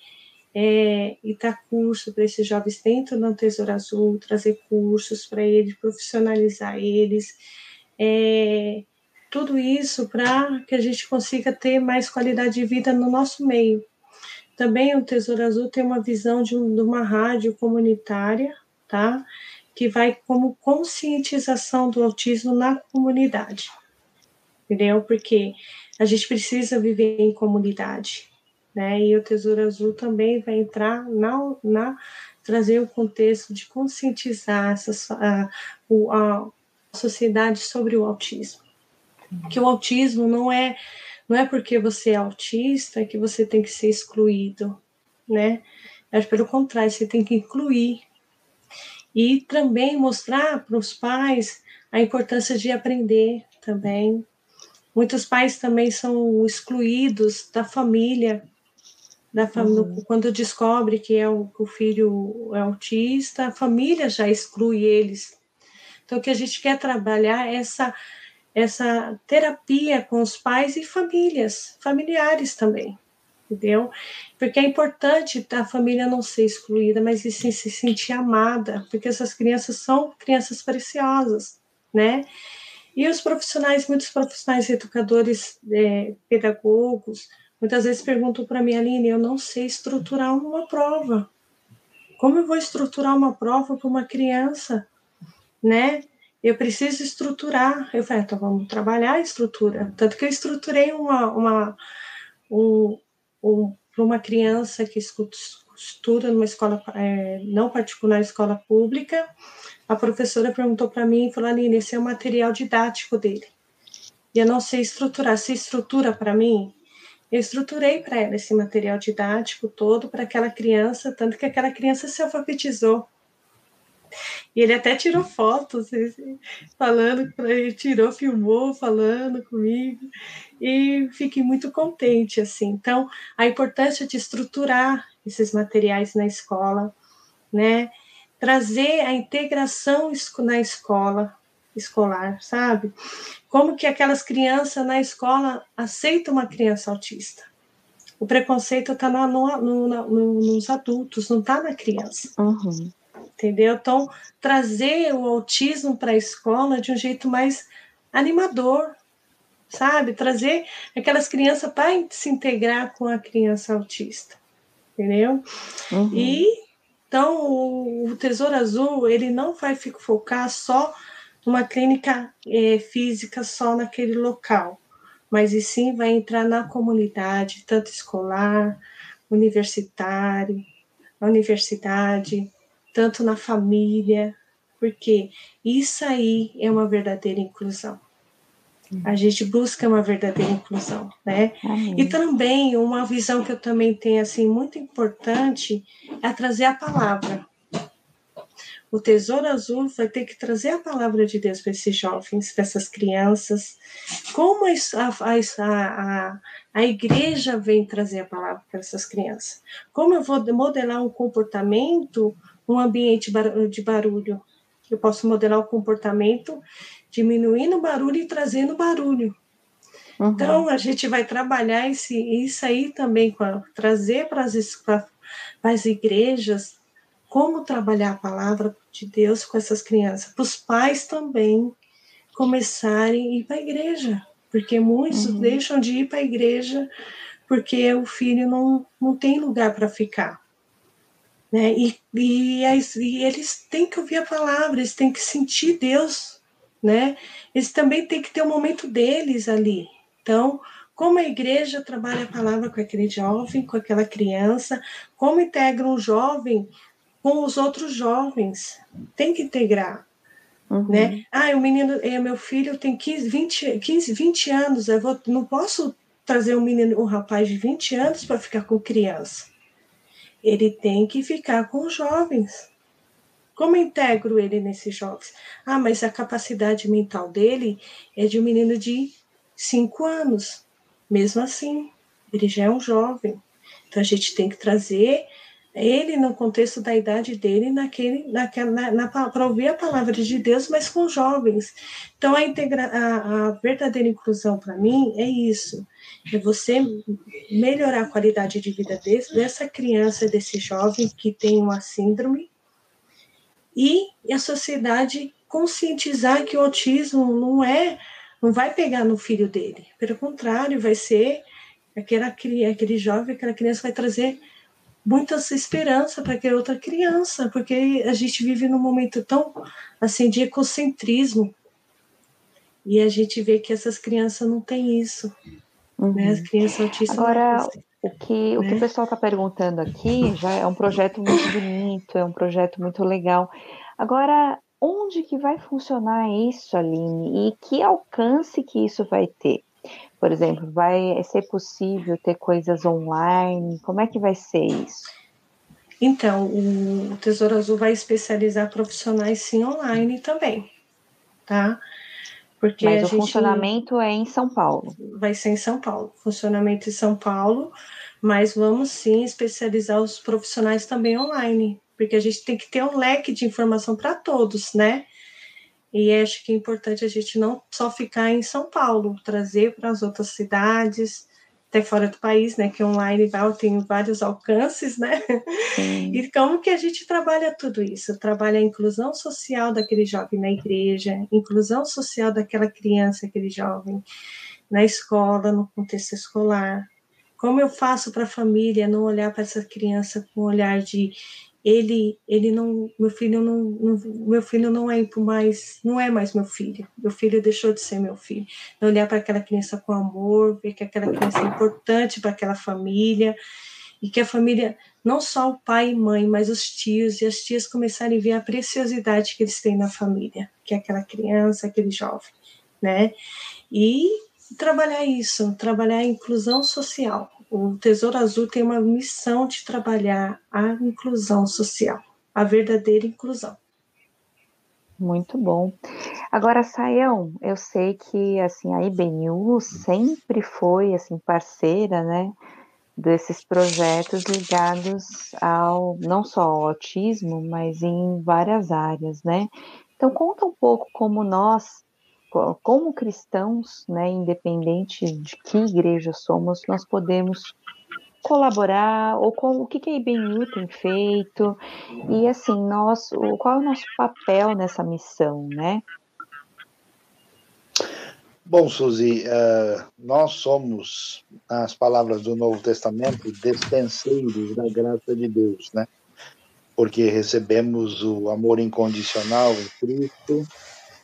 [0.55, 5.77] é, e dar curso para esses jovens dentro do Tesouro Azul, trazer cursos para eles,
[5.77, 7.37] profissionalizar eles,
[7.99, 8.83] é,
[9.31, 13.85] tudo isso para que a gente consiga ter mais qualidade de vida no nosso meio.
[14.57, 18.53] Também o Tesouro Azul tem uma visão de, um, de uma rádio comunitária,
[18.89, 19.25] tá?
[19.77, 23.71] Que vai como conscientização do autismo na comunidade,
[24.64, 25.03] entendeu?
[25.03, 25.53] Porque
[25.99, 28.28] a gente precisa viver em comunidade,
[28.74, 29.01] né?
[29.01, 31.96] E o Tesouro Azul também vai entrar na, na
[32.44, 35.51] trazer o contexto de conscientizar essas, a,
[36.11, 36.46] a,
[36.94, 38.62] sociedade sobre o autismo.
[39.51, 40.76] Que o autismo não é
[41.28, 44.80] não é porque você é autista que você tem que ser excluído,
[45.28, 45.62] né?
[46.11, 48.01] É pelo contrário, você tem que incluir
[49.14, 54.24] e também mostrar para os pais a importância de aprender também.
[54.99, 58.42] Muitos pais também são excluídos da família,
[59.32, 60.03] da família uhum.
[60.05, 65.38] quando descobre que é o, o filho é autista, a família já exclui eles.
[66.05, 67.94] Então, o que a gente quer trabalhar é essa
[68.53, 72.99] essa terapia com os pais e famílias, familiares também,
[73.49, 73.92] entendeu?
[74.36, 79.32] Porque é importante a família não ser excluída, mas sim se sentir amada, porque essas
[79.32, 81.61] crianças são crianças preciosas,
[81.94, 82.24] né?
[82.99, 87.28] E os profissionais, muitos profissionais educadores, é, pedagogos,
[87.61, 91.30] muitas vezes perguntam para mim, Aline, eu não sei estruturar uma prova.
[92.18, 94.84] Como eu vou estruturar uma prova para uma criança,
[95.62, 96.03] né?
[96.42, 97.88] eu preciso estruturar.
[97.94, 99.94] Eu falei, então vamos trabalhar a estrutura.
[99.96, 101.76] Tanto que eu estruturei uma, uma
[102.51, 102.99] um,
[103.40, 104.99] um, para uma criança que
[105.79, 109.29] estuda numa escola é, não particular, escola pública.
[109.89, 113.47] A professora perguntou para mim e falou: Aline, esse é o material didático dele.
[114.35, 115.39] E eu não sei estruturar.
[115.39, 116.74] Se estrutura para mim,
[117.31, 122.09] eu estruturei para ela esse material didático todo para aquela criança, tanto que aquela criança
[122.09, 123.09] se alfabetizou
[124.55, 125.91] e ele até tirou fotos,
[126.79, 130.01] falando, ele tirou, filmou, falando comigo,
[130.61, 132.68] e fiquei muito contente, assim.
[132.68, 136.95] Então, a importância de estruturar esses materiais na escola,
[137.53, 137.91] né?
[138.39, 141.37] Trazer a integração na escola,
[141.74, 142.93] escolar, sabe?
[143.49, 147.45] Como que aquelas crianças na escola aceitam uma criança autista.
[148.20, 152.31] O preconceito está no, no, no, nos adultos, não está na criança.
[152.39, 152.91] Uhum
[153.39, 153.74] entendeu?
[153.74, 154.11] Então,
[154.41, 157.68] trazer o autismo para a escola de um jeito mais
[158.12, 158.97] animador,
[159.68, 160.12] sabe?
[160.12, 160.66] Trazer
[160.97, 164.37] aquelas crianças para se integrar com a criança autista,
[164.99, 165.42] entendeu?
[165.92, 166.11] Uhum.
[166.12, 166.44] E
[167.07, 170.94] então o, Tesouro Azul ele não vai focar só
[171.46, 174.78] numa clínica é, física só naquele local,
[175.30, 178.78] mas e sim vai entrar na comunidade, tanto escolar,
[179.30, 180.62] universitário,
[181.20, 182.51] universidade,
[182.92, 184.34] tanto na família,
[184.78, 185.30] porque
[185.64, 187.99] isso aí é uma verdadeira inclusão.
[189.05, 191.53] A gente busca uma verdadeira inclusão, né?
[191.64, 191.95] Amém.
[191.99, 195.84] E também uma visão que eu também tenho assim muito importante
[196.22, 197.47] é trazer a palavra.
[198.91, 202.62] O Tesouro Azul vai ter que trazer a palavra de Deus para esses jovens, para
[202.62, 203.76] essas crianças.
[204.32, 206.41] Como a, a, a,
[206.72, 209.62] a igreja vem trazer a palavra para essas crianças?
[209.93, 212.34] Como eu vou modelar um comportamento
[212.68, 213.32] um ambiente
[213.70, 214.41] de barulho.
[214.91, 216.61] Eu posso modelar o comportamento
[217.11, 219.34] diminuindo o barulho e trazendo barulho.
[220.18, 220.30] Uhum.
[220.30, 223.34] Então, a gente vai trabalhar esse, isso aí também,
[223.74, 225.06] trazer para as, para
[225.62, 226.76] as igrejas
[227.28, 230.32] como trabalhar a palavra de Deus com essas crianças.
[230.32, 231.72] Para os pais também
[232.34, 235.40] começarem a ir para a igreja, porque muitos uhum.
[235.40, 236.88] deixam de ir para a igreja
[237.48, 240.40] porque o filho não, não tem lugar para ficar.
[241.50, 241.72] Né?
[241.72, 246.38] E, e, e, eles têm que ouvir a palavra, eles têm que sentir Deus,
[246.83, 247.16] né?
[247.55, 249.87] Eles também têm que ter o um momento deles ali.
[250.22, 250.61] Então,
[250.95, 254.81] como a igreja trabalha a palavra com aquele jovem, com aquela criança,
[255.16, 256.68] como integra um jovem
[257.22, 258.81] com os outros jovens,
[259.16, 260.07] tem que integrar.
[260.70, 260.89] Uhum.
[260.89, 261.24] Né?
[261.33, 265.45] Ah, o menino, é, meu filho tem 15, 20, 15, 20 anos, eu vou, não
[265.45, 265.95] posso
[266.26, 269.47] trazer um menino, um rapaz de 20 anos para ficar com criança
[270.43, 272.70] ele tem que ficar com os jovens.
[273.59, 275.34] Como integro ele nesses jovens?
[275.66, 277.76] Ah, mas a capacidade mental dele
[278.16, 279.11] é de um menino de
[279.56, 280.64] 5 anos.
[281.11, 281.90] Mesmo assim,
[282.32, 283.42] ele já é um jovem.
[283.88, 285.26] Então a gente tem que trazer
[285.74, 290.38] ele no contexto da idade dele, naquele, naquela, na, na para ouvir a palavra de
[290.38, 291.74] Deus, mas com jovens.
[292.16, 295.84] Então, a, integra, a, a verdadeira inclusão para mim é isso:
[296.32, 296.80] é você
[297.50, 302.48] melhorar a qualidade de vida desse, dessa criança, desse jovem que tem uma síndrome,
[303.79, 307.97] e a sociedade conscientizar que o autismo não é,
[308.43, 311.45] não vai pegar no filho dele, pelo contrário, vai ser
[311.97, 314.41] aquela, aquele jovem, aquela criança vai trazer
[315.07, 319.55] muita esperança para aquela outra criança, porque a gente vive num momento tão
[320.01, 321.55] assim de ecocentrismo
[322.85, 325.33] e a gente vê que essas crianças não têm isso,
[325.97, 326.14] uhum.
[326.14, 326.31] né?
[326.31, 327.16] As crianças autistas.
[327.16, 327.68] Agora,
[328.01, 328.80] o que, o que o né?
[328.80, 333.51] pessoal está perguntando aqui já é um projeto muito bonito, é um projeto muito legal.
[333.96, 337.49] Agora, onde que vai funcionar isso, Aline?
[337.49, 339.62] E que alcance que isso vai ter?
[340.20, 343.78] Por exemplo, vai ser possível ter coisas online?
[343.80, 345.11] Como é que vai ser isso?
[346.01, 350.70] Então, o Tesouro Azul vai especializar profissionais sim online também,
[351.44, 351.80] tá?
[352.61, 354.94] Porque Mas o funcionamento é em São Paulo.
[355.18, 356.12] Vai ser em São Paulo.
[356.16, 357.72] Funcionamento em São Paulo,
[358.20, 362.96] mas vamos sim especializar os profissionais também online, porque a gente tem que ter um
[362.96, 365.06] leque de informação para todos, né?
[365.92, 369.90] E acho que é importante a gente não só ficar em São Paulo, trazer para
[369.90, 371.28] as outras cidades,
[371.69, 372.71] até fora do país, né?
[372.71, 375.23] Que online vai, tem vários alcances, né?
[375.75, 376.12] Sim.
[376.14, 378.19] E como que a gente trabalha tudo isso?
[378.19, 384.03] Trabalha a inclusão social daquele jovem na igreja, inclusão social daquela criança, aquele jovem
[384.71, 386.87] na escola, no contexto escolar.
[387.37, 391.11] Como eu faço para a família não olhar para essa criança com um olhar de
[391.64, 396.32] ele ele não meu filho não, não, meu filho não é mais não é mais
[396.32, 396.86] meu filho.
[396.96, 398.46] Meu filho deixou de ser meu filho.
[398.80, 403.34] Olhar para aquela criança com amor ver que aquela criança é importante para aquela família.
[404.00, 407.38] E que a família não só o pai e mãe mas os tios e as
[407.38, 411.66] tias começarem a ver a preciosidade que eles têm na família que é aquela criança
[411.66, 412.30] aquele jovem
[412.80, 413.12] né?
[413.72, 414.06] E
[414.56, 420.72] trabalhar isso trabalhar a inclusão social o Tesouro Azul tem uma missão de trabalhar a
[420.72, 422.01] inclusão social,
[422.34, 423.57] a verdadeira inclusão.
[424.99, 425.72] Muito bom.
[426.30, 432.32] Agora, Saião, eu sei que assim a IBNU sempre foi assim parceira, né,
[432.96, 435.05] desses projetos ligados
[435.40, 439.46] ao não só ao autismo, mas em várias áreas, né?
[439.94, 441.84] Então conta um pouco como nós
[442.62, 447.55] como cristãos, né, independente de que igreja somos, nós podemos
[448.22, 451.57] colaborar ou com o que, que a IBNU tem feito
[452.11, 453.09] e assim nós
[453.39, 455.83] qual é o nosso papel nessa missão, né?
[458.45, 465.70] Bom, Suzy, uh, nós somos, nas palavras do Novo Testamento, despenseiros da graça de Deus,
[465.74, 465.87] né?
[466.74, 470.47] Porque recebemos o amor incondicional em Cristo,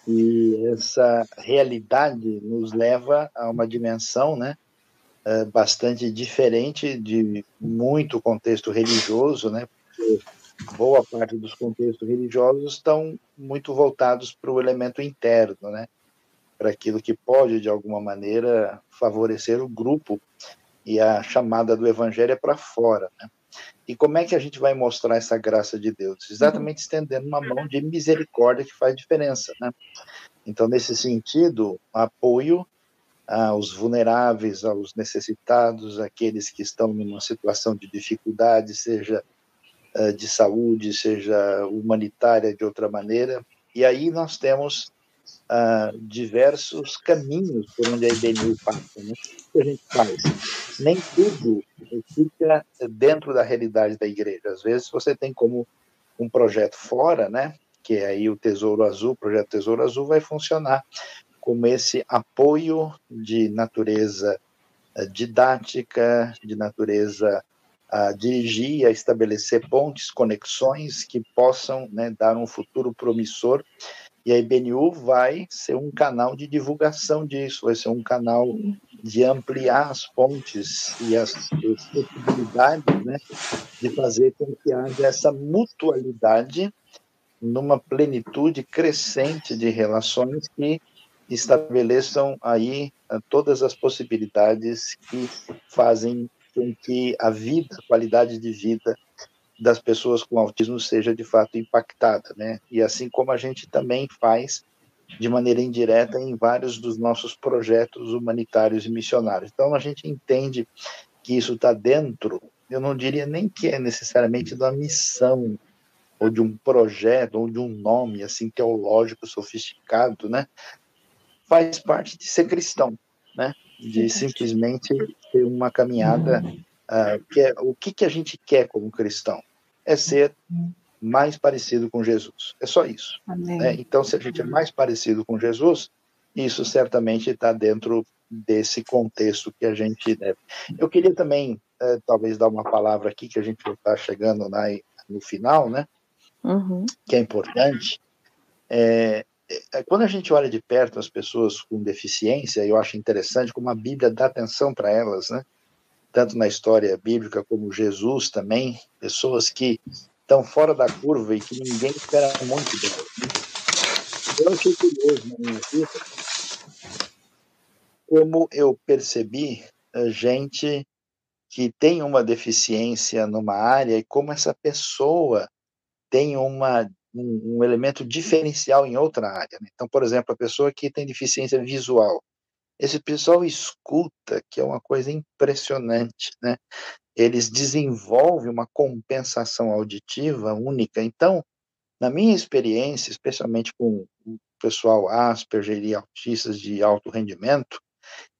[0.06, 4.56] e essa realidade nos leva a uma dimensão, né,
[5.24, 9.66] é, bastante diferente de muito contexto religioso, né?
[9.66, 10.20] Porque
[10.76, 15.88] boa parte dos contextos religiosos estão muito voltados para o elemento interno, né?
[16.58, 20.20] Para aquilo que pode de alguma maneira favorecer o grupo
[20.84, 23.28] e a chamada do evangelho é para fora, né?
[23.86, 26.30] E como é que a gente vai mostrar essa graça de Deus?
[26.30, 29.70] Exatamente estendendo uma mão de misericórdia que faz diferença, né?
[30.46, 32.66] Então, nesse sentido, apoio
[33.26, 39.24] aos vulneráveis, aos necessitados, aqueles que estão numa situação de dificuldade, seja
[39.94, 43.44] eh, de saúde, seja humanitária de outra maneira.
[43.74, 44.92] E aí nós temos
[45.50, 49.02] uh, diversos caminhos por onde a IBNU passa.
[49.02, 49.12] Né?
[49.12, 50.22] O que a gente faz?
[50.80, 51.62] Nem tudo
[52.14, 54.50] fica dentro da realidade da igreja.
[54.50, 55.66] Às vezes você tem como
[56.18, 57.54] um projeto fora, né?
[57.82, 60.82] que é aí o Tesouro Azul, o projeto Tesouro Azul vai funcionar
[61.38, 64.40] como esse apoio de natureza
[64.96, 67.44] uh, didática, de natureza
[67.94, 73.62] a dirigir, a estabelecer pontes, conexões que possam né, dar um futuro promissor
[74.24, 78.46] e a IBNU vai ser um canal de divulgação disso, vai ser um canal
[79.02, 83.18] de ampliar as pontes e as, as possibilidades né,
[83.80, 86.72] de fazer com que haja essa mutualidade
[87.40, 90.80] numa plenitude crescente de relações que
[91.28, 95.28] estabeleçam aí eh, todas as possibilidades que
[95.68, 98.96] fazem com que a vida, a qualidade de vida
[99.58, 102.58] das pessoas com autismo seja de fato impactada, né?
[102.70, 104.64] E assim como a gente também faz
[105.20, 109.50] de maneira indireta em vários dos nossos projetos humanitários e missionários.
[109.52, 110.66] Então a gente entende
[111.22, 112.40] que isso está dentro
[112.70, 115.58] eu não diria nem que é necessariamente da missão
[116.18, 120.46] ou de um projeto ou de um nome assim teológico sofisticado, né?
[121.46, 122.98] Faz parte de ser cristão,
[123.36, 123.52] né?
[123.78, 124.88] De simplesmente
[125.30, 126.42] ter uma caminhada
[126.90, 129.42] uh, que é o que que a gente quer como cristão
[129.84, 130.34] é ser
[131.00, 132.54] mais parecido com Jesus.
[132.60, 133.20] É só isso.
[133.26, 133.74] Né?
[133.74, 135.90] Então, se a gente é mais parecido com Jesus,
[136.34, 140.38] isso certamente está dentro desse contexto que a gente deve.
[140.78, 144.64] Eu queria também, é, talvez, dar uma palavra aqui, que a gente está chegando na,
[145.08, 145.86] no final, né?
[146.42, 146.86] Uhum.
[147.06, 148.00] Que é importante.
[148.68, 149.24] É,
[149.72, 153.68] é, quando a gente olha de perto as pessoas com deficiência, eu acho interessante como
[153.68, 155.44] a Bíblia dá atenção para elas, né?
[156.14, 159.78] Tanto na história bíblica como Jesus também, pessoas que
[160.22, 164.40] estão fora da curva e que ninguém espera muito delas.
[164.40, 166.14] Eu achei curioso na minha vida
[168.06, 169.64] como eu percebi
[170.06, 170.86] gente
[171.50, 175.48] que tem uma deficiência numa área e como essa pessoa
[176.10, 179.58] tem uma, um, um elemento diferencial em outra área.
[179.60, 179.68] Né?
[179.74, 182.22] Então, por exemplo, a pessoa que tem deficiência visual,
[182.78, 186.56] esse pessoal escuta, que é uma coisa impressionante, né?
[187.16, 191.02] Eles desenvolvem uma compensação auditiva única.
[191.02, 191.44] Então,
[192.00, 197.80] na minha experiência, especialmente com o pessoal Asperger e autistas de alto rendimento,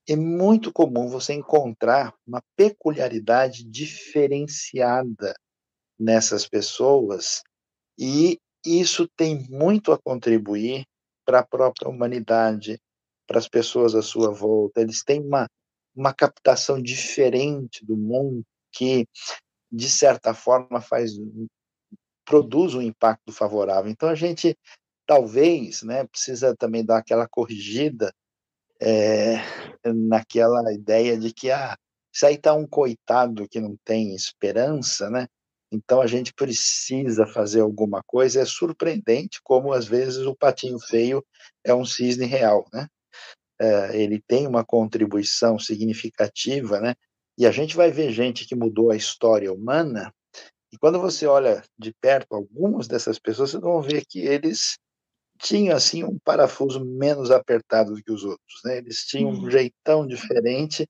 [0.09, 5.35] é muito comum você encontrar uma peculiaridade diferenciada
[5.99, 7.43] nessas pessoas
[7.99, 10.85] e isso tem muito a contribuir
[11.25, 12.79] para a própria humanidade,
[13.27, 14.81] para as pessoas à sua volta.
[14.81, 15.49] Eles têm uma,
[15.95, 19.07] uma captação diferente do mundo que,
[19.71, 21.13] de certa forma, faz
[22.25, 23.91] produz um impacto favorável.
[23.91, 24.57] Então, a gente
[25.07, 28.13] talvez né, precisa também dar aquela corrigida
[28.81, 29.37] é,
[29.85, 31.77] naquela ideia de que ah,
[32.13, 35.27] isso aí está um coitado que não tem esperança, né?
[35.73, 38.41] Então a gente precisa fazer alguma coisa.
[38.41, 41.25] É surpreendente como às vezes o patinho feio
[41.65, 42.87] é um cisne real, né?
[43.65, 46.95] É, ele tem uma contribuição significativa, né?
[47.39, 50.13] E a gente vai ver gente que mudou a história humana.
[50.73, 54.77] E quando você olha de perto algumas dessas pessoas, você vão ver que eles
[55.39, 58.79] tinha assim um parafuso menos apertado do que os outros, né?
[58.79, 59.51] Eles tinham um uhum.
[59.51, 60.87] jeitão diferente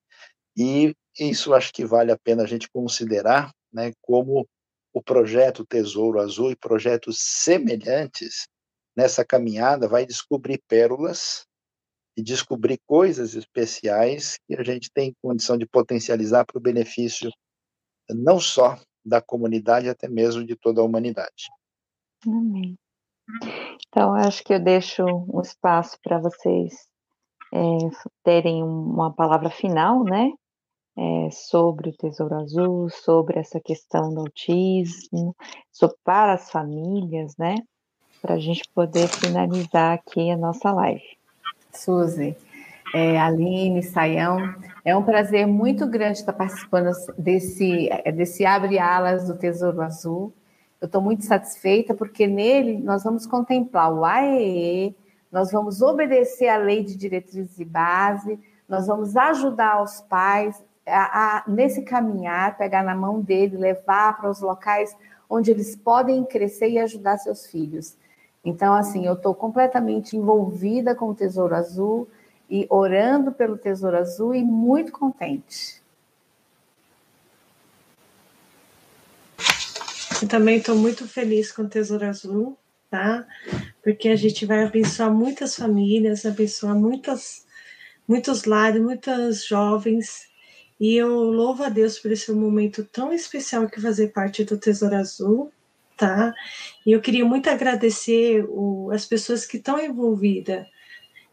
[0.56, 3.92] e isso acho que vale a pena a gente considerar, né?
[4.02, 4.46] Como
[4.92, 8.46] o projeto Tesouro Azul e projetos semelhantes
[8.96, 11.44] nessa caminhada vai descobrir pérolas
[12.16, 17.30] e descobrir coisas especiais que a gente tem condição de potencializar para o benefício
[18.10, 21.50] não só da comunidade, até mesmo de toda a humanidade.
[22.26, 22.76] Amém.
[23.88, 26.86] Então, acho que eu deixo um espaço para vocês
[27.52, 27.58] é,
[28.22, 30.30] terem uma palavra final, né?
[30.96, 35.34] É, sobre o Tesouro Azul, sobre essa questão do autismo,
[35.72, 37.56] sobre, para as famílias, né?
[38.22, 41.02] Para a gente poder finalizar aqui a nossa live.
[41.76, 42.36] Suzy,
[42.94, 44.54] é, Aline, Saião,
[44.84, 50.32] é um prazer muito grande estar participando desse, desse Abre Alas do Tesouro Azul.
[50.80, 54.94] Eu estou muito satisfeita porque nele nós vamos contemplar o AEE,
[55.32, 61.38] nós vamos obedecer à lei de diretrizes e base, nós vamos ajudar os pais a,
[61.38, 64.94] a, nesse caminhar, pegar na mão dele, levar para os locais
[65.28, 67.96] onde eles podem crescer e ajudar seus filhos.
[68.44, 72.08] Então, assim, eu estou completamente envolvida com o Tesouro Azul
[72.50, 75.82] e orando pelo Tesouro Azul e muito contente.
[80.20, 82.56] Eu também estou muito feliz com o Tesouro Azul,
[82.90, 83.26] tá?
[83.82, 87.44] Porque a gente vai abençoar muitas famílias, abençoar muitas,
[88.06, 90.28] muitos lares, muitas jovens.
[90.78, 94.96] E eu louvo a Deus por esse momento tão especial que fazer parte do Tesouro
[94.96, 95.52] Azul,
[95.96, 96.32] tá?
[96.86, 100.66] E eu queria muito agradecer o, as pessoas que estão envolvidas,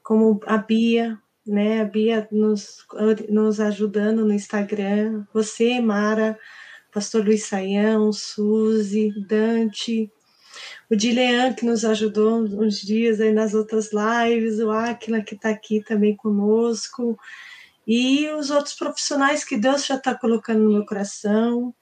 [0.03, 1.81] como a Bia, né?
[1.81, 2.85] A Bia nos,
[3.29, 6.37] nos ajudando no Instagram, você, Mara,
[6.91, 10.11] pastor Luiz Saião, Suzy, Dante,
[10.89, 15.49] o Dilean, que nos ajudou uns dias aí nas outras lives, o Aquila, que está
[15.49, 17.17] aqui também conosco,
[17.87, 21.73] e os outros profissionais que Deus já está colocando no meu coração.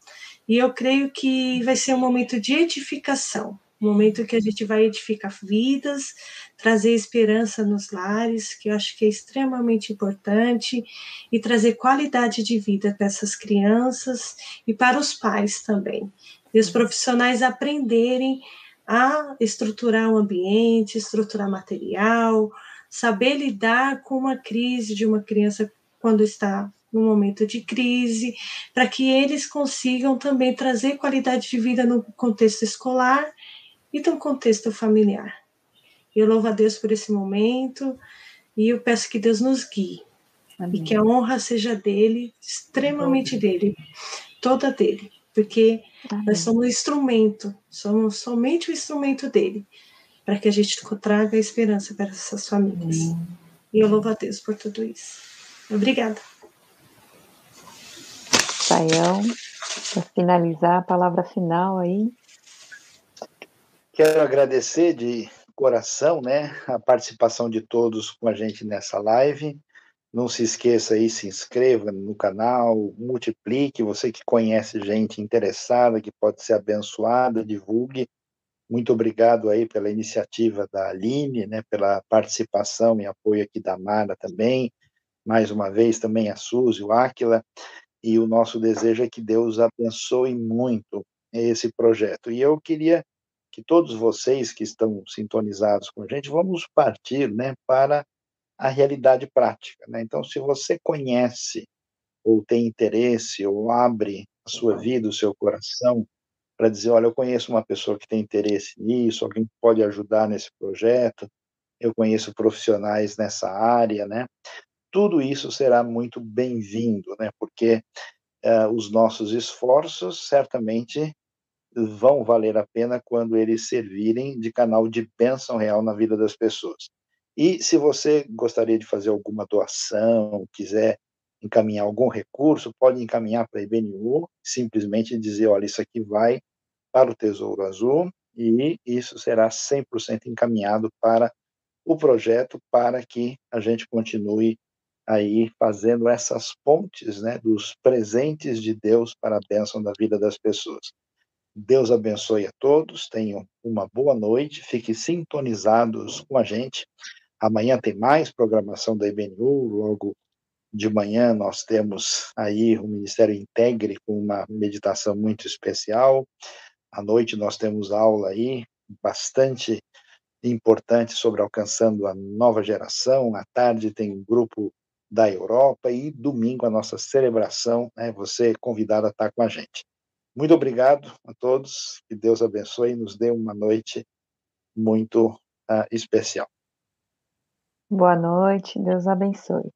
[0.49, 4.65] E eu creio que vai ser um momento de edificação, um momento que a gente
[4.65, 6.15] vai edificar vidas,
[6.57, 10.83] trazer esperança nos lares, que eu acho que é extremamente importante,
[11.31, 14.35] e trazer qualidade de vida para essas crianças
[14.65, 16.11] e para os pais também.
[16.51, 18.41] E os profissionais aprenderem
[18.87, 22.51] a estruturar o ambiente, estruturar material,
[22.89, 28.35] saber lidar com uma crise de uma criança quando está no momento de crise,
[28.73, 33.31] para que eles consigam também trazer qualidade de vida no contexto escolar
[33.93, 35.35] e no contexto familiar.
[36.15, 37.97] Eu louvo a Deus por esse momento
[38.57, 40.01] e eu peço que Deus nos guie
[40.57, 40.81] Amém.
[40.81, 43.39] e que a honra seja dele, extremamente Amém.
[43.39, 43.77] dele,
[44.41, 46.25] toda dele, porque Amém.
[46.25, 49.65] nós somos instrumento, somos somente o instrumento dele,
[50.25, 52.97] para que a gente traga esperança para essas famílias.
[53.71, 55.21] E eu louvo a Deus por tudo isso.
[55.69, 56.19] Obrigada.
[58.69, 59.23] Saião,
[59.91, 62.07] para finalizar, a palavra final aí.
[63.91, 69.59] Quero agradecer de coração, né, a participação de todos com a gente nessa live.
[70.13, 76.11] Não se esqueça aí, se inscreva no canal, multiplique, você que conhece gente interessada, que
[76.11, 78.07] pode ser abençoada, divulgue.
[78.69, 84.15] Muito obrigado aí pela iniciativa da Aline, né, pela participação e apoio aqui da Mara
[84.15, 84.71] também.
[85.25, 87.43] Mais uma vez também a Suzy, o Áquila
[88.03, 92.31] e o nosso desejo é que Deus abençoe muito esse projeto.
[92.31, 93.03] E eu queria
[93.51, 98.05] que todos vocês que estão sintonizados com a gente, vamos partir né, para
[98.57, 99.85] a realidade prática.
[99.87, 100.01] Né?
[100.01, 101.67] Então, se você conhece,
[102.23, 106.05] ou tem interesse, ou abre a sua vida, o seu coração,
[106.57, 110.49] para dizer: olha, eu conheço uma pessoa que tem interesse nisso, alguém pode ajudar nesse
[110.59, 111.27] projeto,
[111.79, 114.25] eu conheço profissionais nessa área, né?
[114.91, 117.29] Tudo isso será muito bem-vindo, né?
[117.39, 117.83] Porque
[118.45, 121.13] uh, os nossos esforços certamente
[121.75, 126.35] vão valer a pena quando eles servirem de canal de bênção real na vida das
[126.35, 126.89] pessoas.
[127.37, 130.97] E se você gostaria de fazer alguma doação, quiser
[131.41, 136.41] encaminhar algum recurso, pode encaminhar para a IBNU, simplesmente dizer, olha, isso aqui vai
[136.91, 141.31] para o Tesouro Azul e isso será 100% encaminhado para
[141.85, 144.57] o projeto para que a gente continue
[145.09, 150.37] aí fazendo essas pontes, né, dos presentes de Deus para a bênção da vida das
[150.37, 150.91] pessoas.
[151.55, 156.85] Deus abençoe a todos, tenham uma boa noite, fiquem sintonizados com a gente.
[157.41, 160.15] Amanhã tem mais programação da IBNU, logo
[160.71, 166.23] de manhã nós temos aí o Ministério Integre com uma meditação muito especial.
[166.91, 168.63] À noite nós temos aula aí
[169.01, 169.79] bastante
[170.43, 173.35] importante sobre alcançando a nova geração.
[173.35, 174.71] À tarde tem um grupo
[175.09, 178.11] da Europa e domingo a nossa celebração, né?
[178.11, 179.85] Você é convidado a estar com a gente.
[180.35, 184.05] Muito obrigado a todos, que Deus abençoe e nos dê uma noite
[184.75, 185.29] muito
[185.69, 186.47] uh, especial.
[187.89, 189.71] Boa noite, Deus abençoe.